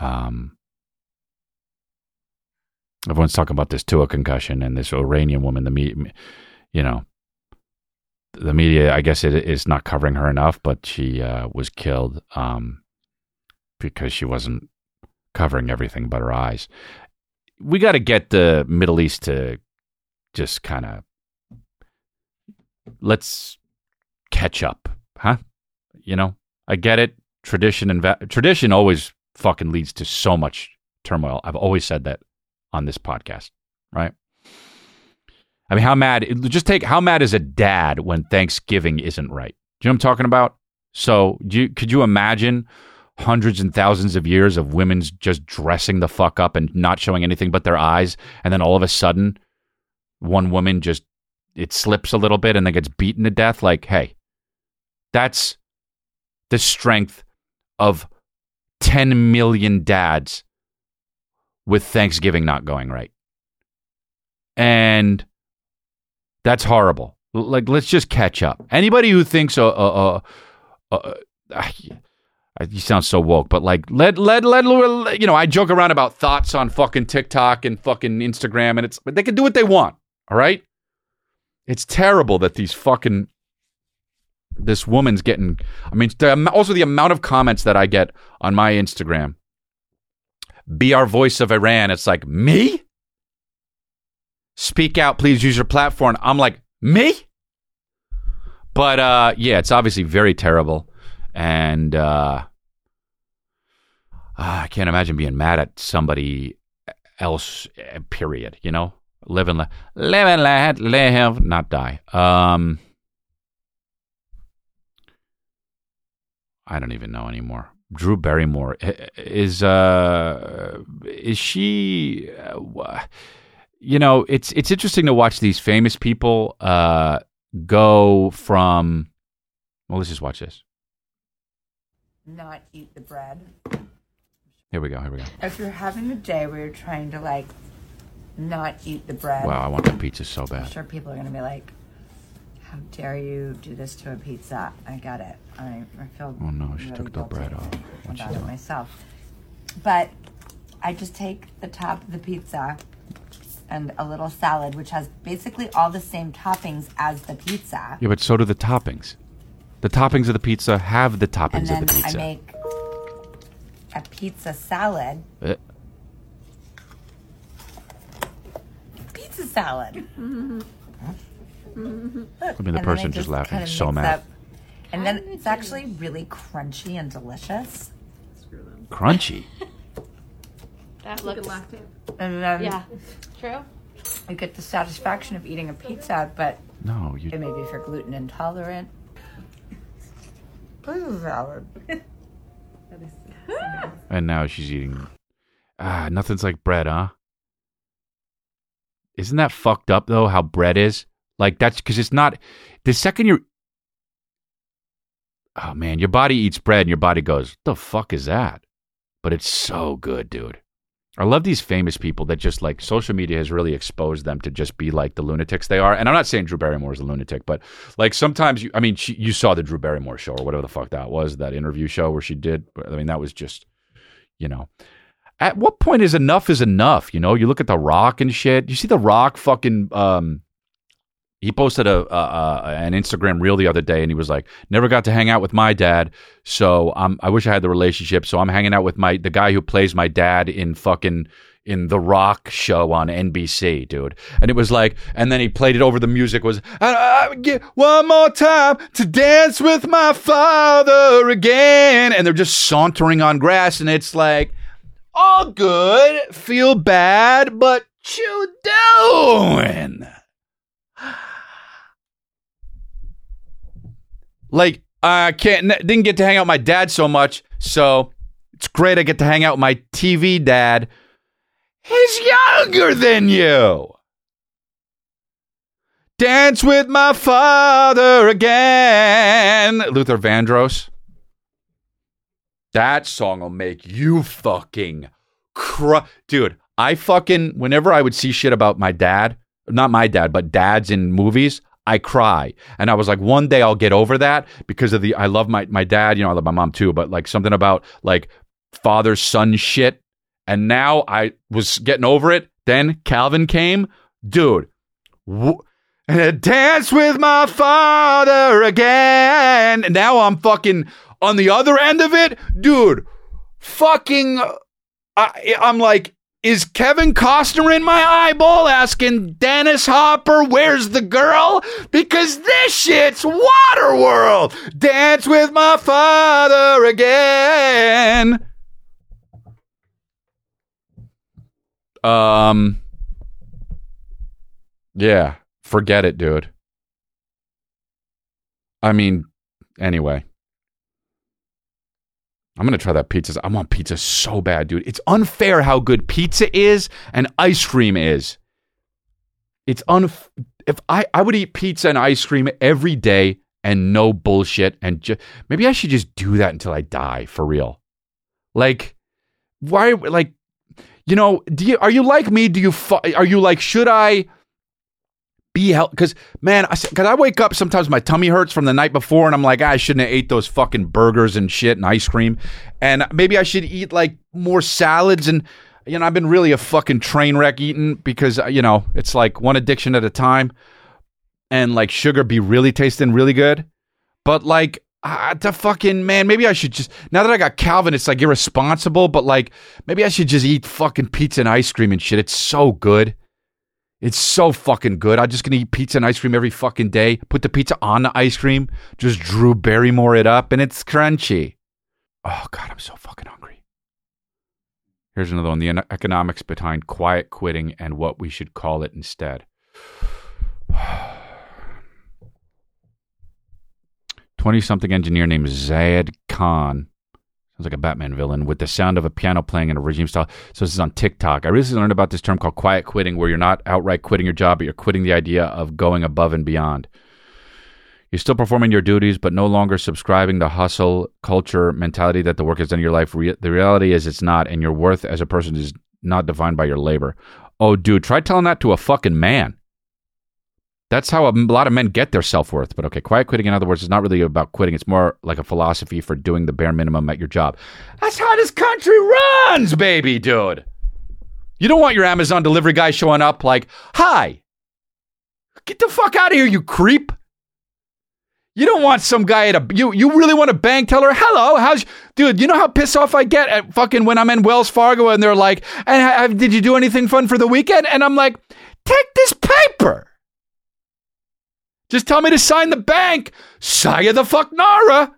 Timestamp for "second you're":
202.94-203.40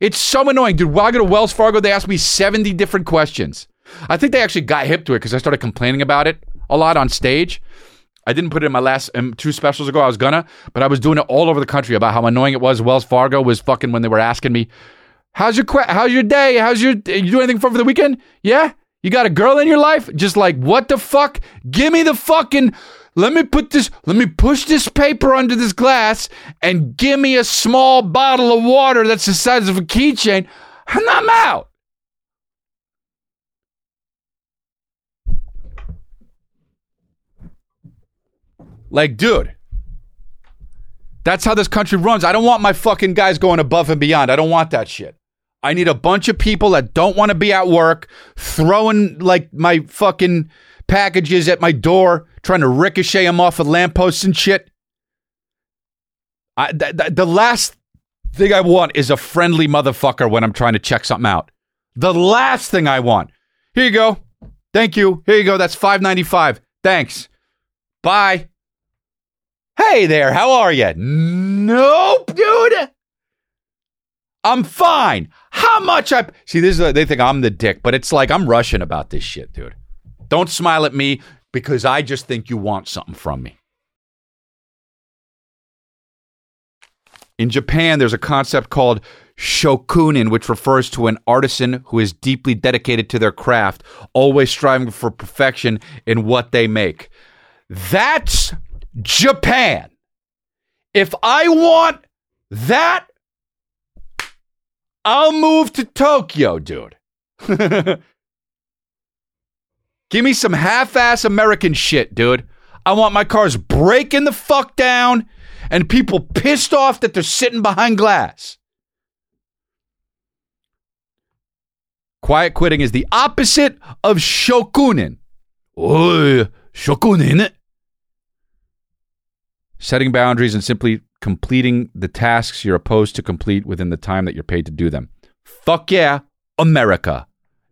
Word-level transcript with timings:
It's 0.00 0.18
so 0.18 0.48
annoying, 0.48 0.76
dude. 0.76 0.90
While 0.92 1.06
I 1.06 1.10
go 1.12 1.18
to 1.18 1.24
Wells 1.24 1.52
Fargo, 1.52 1.78
they 1.80 1.92
ask 1.92 2.08
me 2.08 2.16
70 2.16 2.72
different 2.72 3.06
questions. 3.06 3.68
I 4.08 4.16
think 4.16 4.32
they 4.32 4.42
actually 4.42 4.62
got 4.62 4.86
hip 4.86 5.04
to 5.04 5.14
it 5.14 5.20
because 5.20 5.32
I 5.34 5.38
started 5.38 5.58
complaining 5.58 6.02
about 6.02 6.26
it 6.26 6.42
a 6.68 6.76
lot 6.76 6.96
on 6.96 7.08
stage. 7.08 7.62
I 8.26 8.32
didn't 8.32 8.50
put 8.50 8.62
it 8.62 8.66
in 8.66 8.72
my 8.72 8.78
last 8.80 9.10
um, 9.14 9.34
two 9.34 9.52
specials 9.52 9.88
ago. 9.88 10.00
I 10.00 10.06
was 10.06 10.16
gonna, 10.16 10.44
but 10.72 10.82
I 10.82 10.86
was 10.86 11.00
doing 11.00 11.18
it 11.18 11.26
all 11.28 11.48
over 11.48 11.60
the 11.60 11.66
country 11.66 11.94
about 11.94 12.14
how 12.14 12.24
annoying 12.26 12.52
it 12.52 12.60
was. 12.60 12.80
Wells 12.80 13.04
Fargo 13.04 13.42
was 13.42 13.60
fucking 13.60 13.90
when 13.92 14.02
they 14.02 14.08
were 14.08 14.18
asking 14.20 14.52
me, 14.52 14.68
"How's 15.34 15.56
your 15.56 15.66
que- 15.66 15.84
How's 15.88 16.12
your 16.12 16.22
day? 16.22 16.56
How's 16.56 16.80
your 16.80 16.92
you 16.92 17.30
do 17.30 17.38
anything 17.38 17.58
fun 17.58 17.72
for 17.72 17.78
the 17.78 17.84
weekend? 17.84 18.18
Yeah, 18.42 18.72
you 19.02 19.10
got 19.10 19.26
a 19.26 19.30
girl 19.30 19.58
in 19.58 19.66
your 19.66 19.78
life? 19.78 20.08
Just 20.14 20.36
like 20.36 20.56
what 20.56 20.86
the 20.88 20.98
fuck? 20.98 21.40
Give 21.68 21.92
me 21.92 22.04
the 22.04 22.14
fucking 22.14 22.72
let 23.14 23.32
me 23.32 23.42
put 23.42 23.70
this, 23.70 23.90
let 24.06 24.16
me 24.16 24.26
push 24.26 24.64
this 24.64 24.88
paper 24.88 25.34
under 25.34 25.54
this 25.54 25.72
glass 25.72 26.28
and 26.62 26.96
give 26.96 27.20
me 27.20 27.36
a 27.36 27.44
small 27.44 28.02
bottle 28.02 28.56
of 28.56 28.64
water 28.64 29.06
that's 29.06 29.26
the 29.26 29.34
size 29.34 29.68
of 29.68 29.76
a 29.76 29.82
keychain, 29.82 30.46
and 30.88 31.08
I'm 31.08 31.28
out. 31.30 31.68
Like, 38.90 39.16
dude, 39.16 39.54
that's 41.24 41.44
how 41.44 41.54
this 41.54 41.68
country 41.68 41.98
runs. 41.98 42.24
I 42.24 42.32
don't 42.32 42.44
want 42.44 42.60
my 42.60 42.72
fucking 42.72 43.14
guys 43.14 43.38
going 43.38 43.58
above 43.58 43.88
and 43.88 44.00
beyond. 44.00 44.30
I 44.30 44.36
don't 44.36 44.50
want 44.50 44.70
that 44.70 44.88
shit. 44.88 45.16
I 45.62 45.74
need 45.74 45.88
a 45.88 45.94
bunch 45.94 46.28
of 46.28 46.38
people 46.38 46.70
that 46.70 46.92
don't 46.92 47.16
want 47.16 47.30
to 47.30 47.34
be 47.34 47.52
at 47.52 47.68
work 47.68 48.08
throwing 48.36 49.18
like 49.18 49.52
my 49.52 49.80
fucking 49.80 50.50
packages 50.92 51.48
at 51.48 51.58
my 51.58 51.72
door, 51.72 52.26
trying 52.42 52.60
to 52.60 52.68
ricochet 52.68 53.24
them 53.24 53.40
off 53.40 53.58
of 53.58 53.66
lampposts 53.66 54.24
and 54.24 54.36
shit. 54.36 54.70
I, 56.54 56.70
th- 56.70 56.98
th- 56.98 57.14
the 57.14 57.26
last 57.26 57.76
thing 58.34 58.52
I 58.52 58.60
want 58.60 58.92
is 58.94 59.08
a 59.08 59.16
friendly 59.16 59.66
motherfucker 59.66 60.30
when 60.30 60.44
I'm 60.44 60.52
trying 60.52 60.74
to 60.74 60.78
check 60.78 61.06
something 61.06 61.24
out. 61.24 61.50
The 61.96 62.12
last 62.12 62.70
thing 62.70 62.86
I 62.86 63.00
want. 63.00 63.30
Here 63.72 63.84
you 63.84 63.90
go. 63.90 64.18
Thank 64.74 64.98
you. 64.98 65.22
Here 65.24 65.38
you 65.38 65.44
go. 65.44 65.56
That's 65.56 65.74
five 65.74 66.02
ninety 66.02 66.22
five. 66.22 66.60
Thanks. 66.82 67.30
Bye. 68.02 68.48
Hey 69.78 70.04
there. 70.04 70.34
How 70.34 70.52
are 70.52 70.72
you? 70.72 70.92
Nope, 70.94 72.34
dude. 72.34 72.90
I'm 74.44 74.62
fine. 74.62 75.30
How 75.52 75.80
much 75.80 76.12
I 76.12 76.26
see? 76.44 76.60
This 76.60 76.78
is 76.78 76.92
they 76.92 77.06
think 77.06 77.20
I'm 77.20 77.40
the 77.40 77.50
dick, 77.50 77.82
but 77.82 77.94
it's 77.94 78.12
like 78.12 78.30
I'm 78.30 78.46
rushing 78.46 78.82
about 78.82 79.08
this 79.08 79.22
shit, 79.22 79.54
dude. 79.54 79.74
Don't 80.32 80.48
smile 80.48 80.86
at 80.86 80.94
me 80.94 81.20
because 81.52 81.84
I 81.84 82.00
just 82.00 82.24
think 82.24 82.48
you 82.48 82.56
want 82.56 82.88
something 82.88 83.14
from 83.14 83.42
me. 83.42 83.58
In 87.38 87.50
Japan, 87.50 87.98
there's 87.98 88.14
a 88.14 88.18
concept 88.18 88.70
called 88.70 89.02
shokunin, 89.36 90.30
which 90.30 90.48
refers 90.48 90.88
to 90.92 91.06
an 91.08 91.18
artisan 91.26 91.84
who 91.88 91.98
is 91.98 92.14
deeply 92.14 92.54
dedicated 92.54 93.10
to 93.10 93.18
their 93.18 93.30
craft, 93.30 93.82
always 94.14 94.48
striving 94.48 94.90
for 94.90 95.10
perfection 95.10 95.78
in 96.06 96.24
what 96.24 96.50
they 96.50 96.66
make. 96.66 97.10
That's 97.68 98.54
Japan. 99.02 99.90
If 100.94 101.14
I 101.22 101.46
want 101.48 102.06
that, 102.50 103.06
I'll 105.04 105.32
move 105.32 105.74
to 105.74 105.84
Tokyo, 105.84 106.58
dude. 106.58 106.96
Give 110.12 110.26
me 110.26 110.34
some 110.34 110.52
half 110.52 110.94
ass 110.94 111.24
American 111.24 111.72
shit, 111.72 112.14
dude. 112.14 112.46
I 112.84 112.92
want 112.92 113.14
my 113.14 113.24
cars 113.24 113.56
breaking 113.56 114.24
the 114.24 114.32
fuck 114.32 114.76
down 114.76 115.26
and 115.70 115.88
people 115.88 116.20
pissed 116.20 116.74
off 116.74 117.00
that 117.00 117.14
they're 117.14 117.22
sitting 117.22 117.62
behind 117.62 117.96
glass. 117.96 118.58
Quiet 122.20 122.52
quitting 122.52 122.82
is 122.82 122.92
the 122.92 123.06
opposite 123.10 123.78
of 124.04 124.18
shokunin. 124.18 125.16
Shokunin. 125.78 127.50
Setting 129.78 130.12
boundaries 130.12 130.52
and 130.52 130.62
simply 130.62 131.00
completing 131.22 131.88
the 131.94 132.08
tasks 132.08 132.66
you're 132.66 132.76
opposed 132.76 133.16
to 133.16 133.22
complete 133.22 133.64
within 133.64 133.88
the 133.88 133.96
time 133.96 134.26
that 134.26 134.34
you're 134.34 134.44
paid 134.44 134.66
to 134.66 134.72
do 134.72 134.90
them. 134.90 135.08
Fuck 135.46 135.90
yeah, 135.90 136.18
America. 136.58 137.26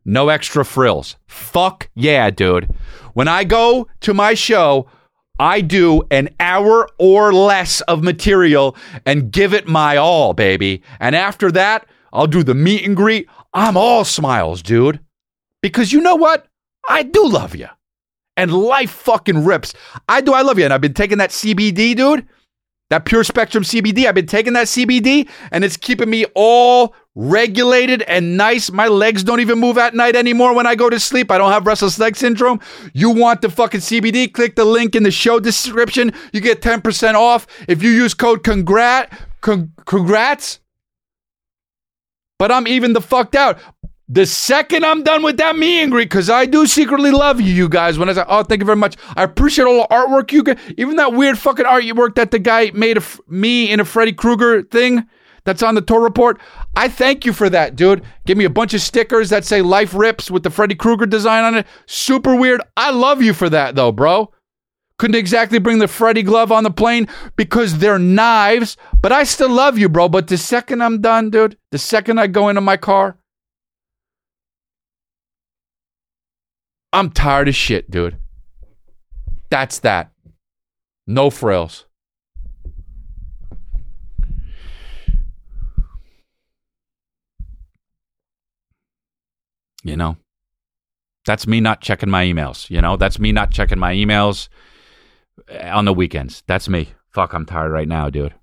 No 0.05 0.29
extra 0.29 0.65
frills. 0.65 1.17
Fuck 1.27 1.91
yeah, 1.95 2.31
dude. 2.31 2.69
When 3.15 3.29
I 3.29 3.45
go 3.45 3.89
to 4.01 4.15
my 4.15 4.35
show, 4.35 4.89
I 5.39 5.61
do 5.63 6.03
an 6.11 6.29
hour 6.39 6.89
or 6.99 7.33
less 7.33 7.81
of 7.83 8.03
material 8.03 8.77
and 9.07 9.33
give 9.33 9.55
it 9.55 9.67
my 9.67 9.97
all, 9.97 10.35
baby. 10.35 10.83
And 11.01 11.17
after 11.17 11.51
that, 11.53 11.87
I'll 12.13 12.27
do 12.27 12.43
the 12.43 12.55
meet 12.55 12.85
and 12.85 12.97
greet. 12.97 13.29
I'm 13.55 13.77
all 13.77 14.05
smiles, 14.05 14.63
dude. 14.63 15.01
Because 15.63 15.93
you 15.93 16.01
know 16.01 16.17
what? 16.17 16.47
I 16.89 17.03
do 17.03 17.27
love 17.27 17.55
you. 17.55 17.69
And 18.37 18.53
life 18.53 18.91
fucking 18.91 19.45
rips. 19.45 19.75
I 20.09 20.21
do, 20.21 20.33
I 20.33 20.43
love 20.43 20.59
you. 20.59 20.65
And 20.65 20.73
I've 20.73 20.81
been 20.81 20.95
taking 20.95 21.19
that 21.19 21.31
CBD, 21.31 21.95
dude. 21.95 22.27
That 22.91 23.05
pure 23.05 23.25
spectrum 23.25 23.65
CBD. 23.65 24.07
I've 24.07 24.15
been 24.15 24.27
taking 24.27 24.55
that 24.55 24.67
CBD 24.67 25.29
and 25.53 25.65
it's 25.65 25.77
keeping 25.77 26.11
me 26.11 26.27
all 26.35 26.95
regulated 27.15 28.03
and 28.03 28.37
nice. 28.37 28.71
My 28.71 28.89
legs 28.89 29.25
don't 29.25 29.41
even 29.41 29.59
move 29.59 29.79
at 29.79 29.95
night 29.95 30.17
anymore 30.17 30.55
when 30.55 30.67
I 30.67 30.75
go 30.75 30.89
to 30.89 31.01
sleep. 31.01 31.31
I 31.31 31.39
don't 31.39 31.53
have 31.53 31.67
restless 31.67 31.99
leg 31.99 32.17
syndrome. 32.17 32.61
You 32.93 33.11
want 33.11 33.43
the 33.43 33.51
fucking 33.51 33.81
CBD? 33.81 34.33
Click 34.33 34.57
the 34.57 34.65
link 34.65 34.95
in 34.95 35.03
the 35.03 35.11
show 35.11 35.41
description. 35.41 36.13
You 36.33 36.41
get 36.41 36.63
10% 36.63 37.15
off 37.15 37.47
if 37.69 37.83
you 37.83 37.91
use 37.91 38.15
code 38.15 38.45
congrat 38.45 39.11
con- 39.41 39.73
congrats. 39.87 40.61
But 42.39 42.51
I'm 42.51 42.67
even 42.67 42.93
the 42.95 43.01
fucked 43.03 43.35
out. 43.35 43.59
The 44.09 44.27
second 44.27 44.85
I'm 44.85 45.05
done 45.05 45.23
with 45.23 45.37
that 45.37 45.57
me 45.57 45.81
and 45.81 45.93
greet, 45.93 46.07
because 46.07 46.29
I 46.29 46.45
do 46.45 46.67
secretly 46.67 47.13
love 47.13 47.41
you, 47.41 47.53
you 47.53 47.69
guys. 47.69 47.97
When 47.97 48.09
I 48.09 48.13
say, 48.15 48.25
oh, 48.27 48.43
thank 48.43 48.61
you 48.61 48.67
very 48.67 48.77
much. 48.77 48.97
I 49.15 49.23
appreciate 49.23 49.67
all 49.67 49.83
the 49.83 49.95
artwork 49.95 50.33
you 50.33 50.43
get. 50.43 50.59
Even 50.77 50.97
that 50.97 51.13
weird 51.13 51.39
fucking 51.39 51.65
artwork 51.65 52.17
that 52.17 52.33
the 52.33 52.41
guy 52.41 52.73
made 52.75 52.97
of 52.97 53.21
me 53.29 53.71
in 53.71 53.79
a 53.79 53.85
Freddy 53.85 54.13
Krueger 54.13 54.63
thing 54.63 55.07
that's 55.45 55.63
on 55.63 55.75
the 55.75 55.81
tour 55.81 56.01
report. 56.01 56.41
I 56.77 56.89
thank 56.89 57.25
you 57.25 57.33
for 57.33 57.49
that, 57.51 57.77
dude. 57.77 58.03
Give 58.27 58.39
me 58.39 58.45
a 58.45 58.51
bunch 58.51 58.75
of 58.75 58.81
stickers 58.81 59.31
that 59.31 59.45
say 59.45 59.63
life 59.63 59.95
rips 59.95 60.31
with 60.31 60.43
the 60.43 60.51
Freddy 60.51 60.75
Krueger 60.75 61.07
design 61.07 61.45
on 61.45 61.55
it. 61.55 61.67
Super 61.87 62.35
weird. 62.35 62.61
I 62.77 62.91
love 62.91 63.23
you 63.23 63.35
for 63.35 63.49
that, 63.49 63.75
though, 63.75 63.93
bro. 63.93 64.33
Couldn't 64.99 65.17
exactly 65.17 65.59
bring 65.59 65.79
the 65.79 65.89
Freddy 65.89 66.23
glove 66.23 66.53
on 66.53 66.63
the 66.63 66.71
plane 66.71 67.09
because 67.35 67.79
they're 67.79 67.99
knives, 67.99 68.77
but 69.01 69.13
I 69.13 69.25
still 69.25 69.49
love 69.49 69.79
you, 69.79 69.89
bro. 69.89 70.11
But 70.11 70.29
the 70.29 70.37
second 70.37 70.83
I'm 70.83 71.01
done, 71.01 71.31
dude, 71.31 71.57
the 71.71 71.79
second 71.79 72.19
I 72.19 72.27
go 72.27 72.51
into 72.51 72.61
my 72.61 72.77
car, 72.77 73.17
I'm 76.93 77.11
tired 77.11 77.49
of 77.49 77.55
shit, 77.55 77.91
dude. 77.91 78.19
That's 79.49 79.79
that. 79.81 80.11
No 81.07 81.31
frills. 81.31 81.87
You 89.83 89.97
know, 89.97 90.17
that's 91.25 91.47
me 91.47 91.61
not 91.61 91.81
checking 91.81 92.11
my 92.11 92.25
emails. 92.25 92.69
You 92.71 92.81
know, 92.81 92.97
that's 92.97 93.19
me 93.19 93.33
not 93.33 93.51
checking 93.51 93.79
my 93.79 93.95
emails 93.95 94.49
eh, 95.49 95.71
on 95.71 95.85
the 95.85 95.93
weekends. 95.93 96.43
That's 96.47 96.69
me. 96.69 96.91
Fuck, 97.11 97.33
I'm 97.33 97.47
tired 97.47 97.73
right 97.73 97.89
now, 97.89 98.11
dude. 98.11 98.35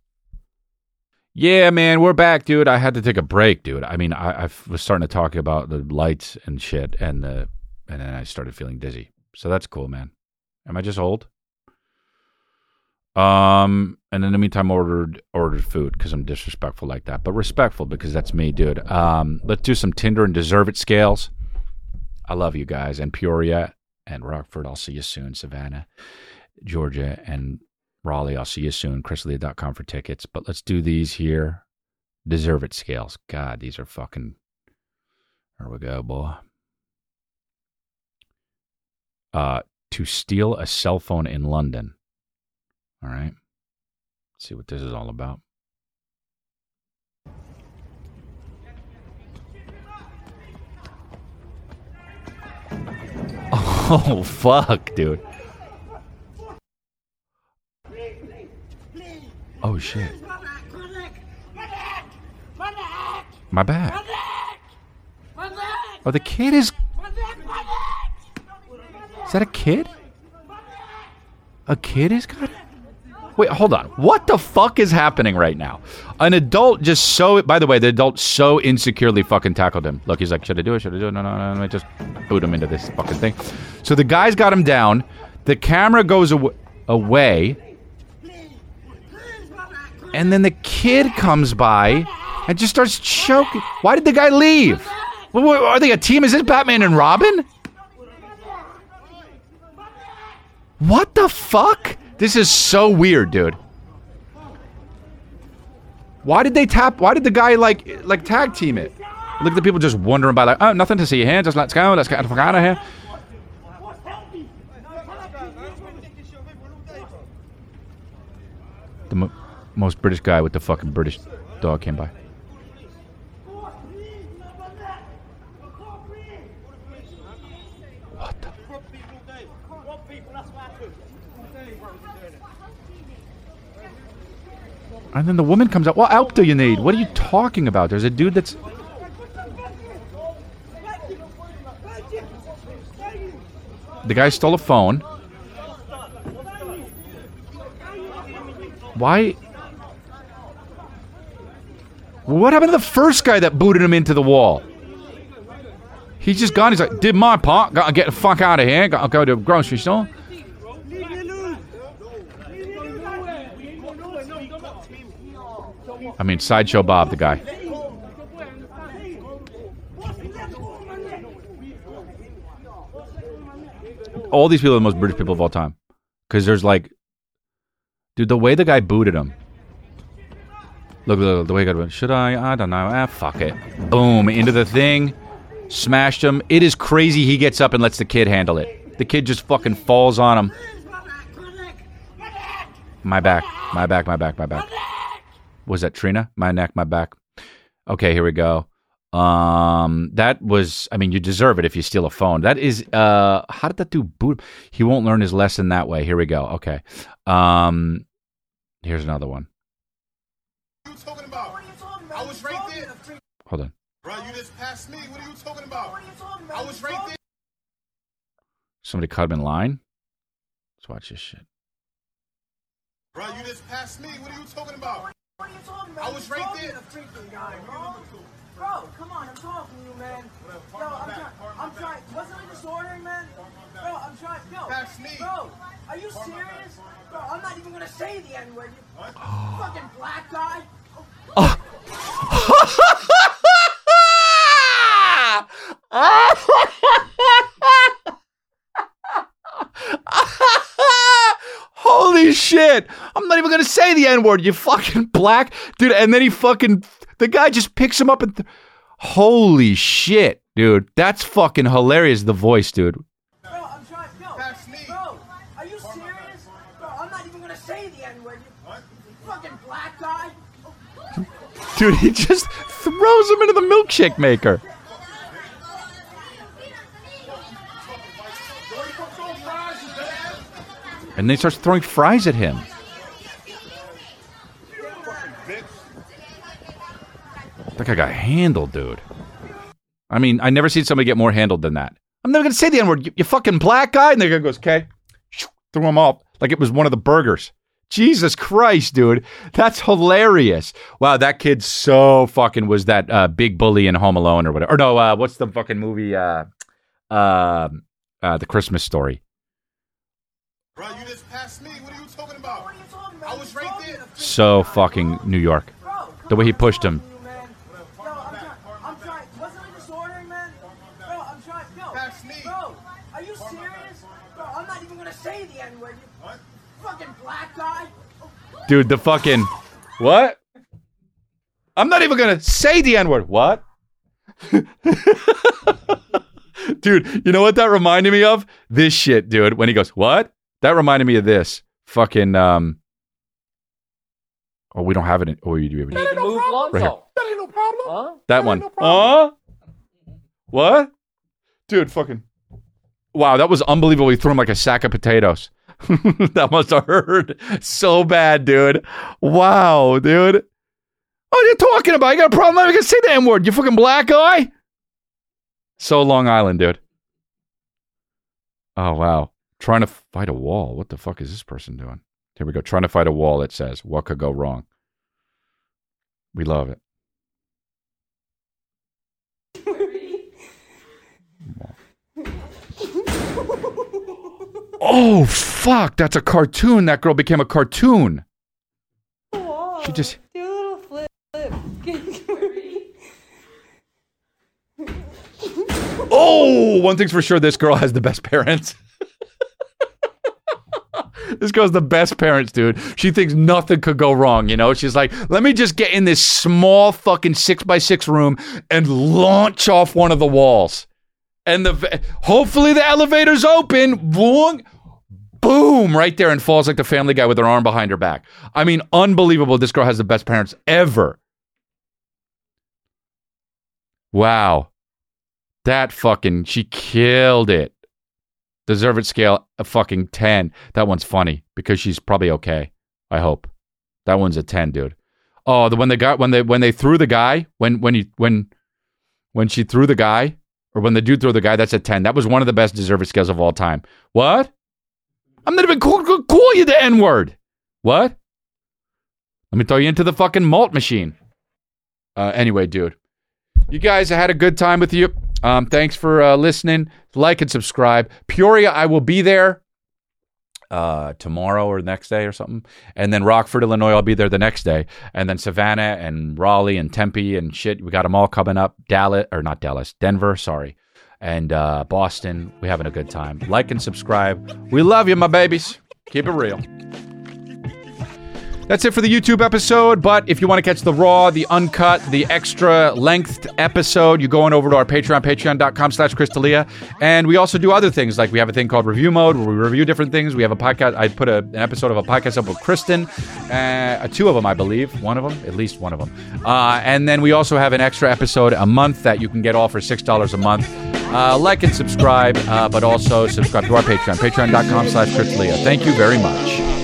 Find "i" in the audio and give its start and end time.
2.68-2.78, 3.84-3.96, 4.12-4.46, 4.46-4.50, 8.14-8.24, 10.76-10.82, 22.30-22.36, 80.58-80.64, 80.96-81.00, 166.20-166.24, 182.12-182.52, 182.52-182.56, 200.92-200.98, 210.86-212.26, 216.54-216.64, 225.40-226.10, 232.40-232.50, 290.10-290.20, 290.42-290.50, 313.26-313.36, 319.60-319.76, 418.54-418.66, 433.10-433.20, 454.12-454.18, 458.72-458.86, 490.96-491.08, 494.46-494.54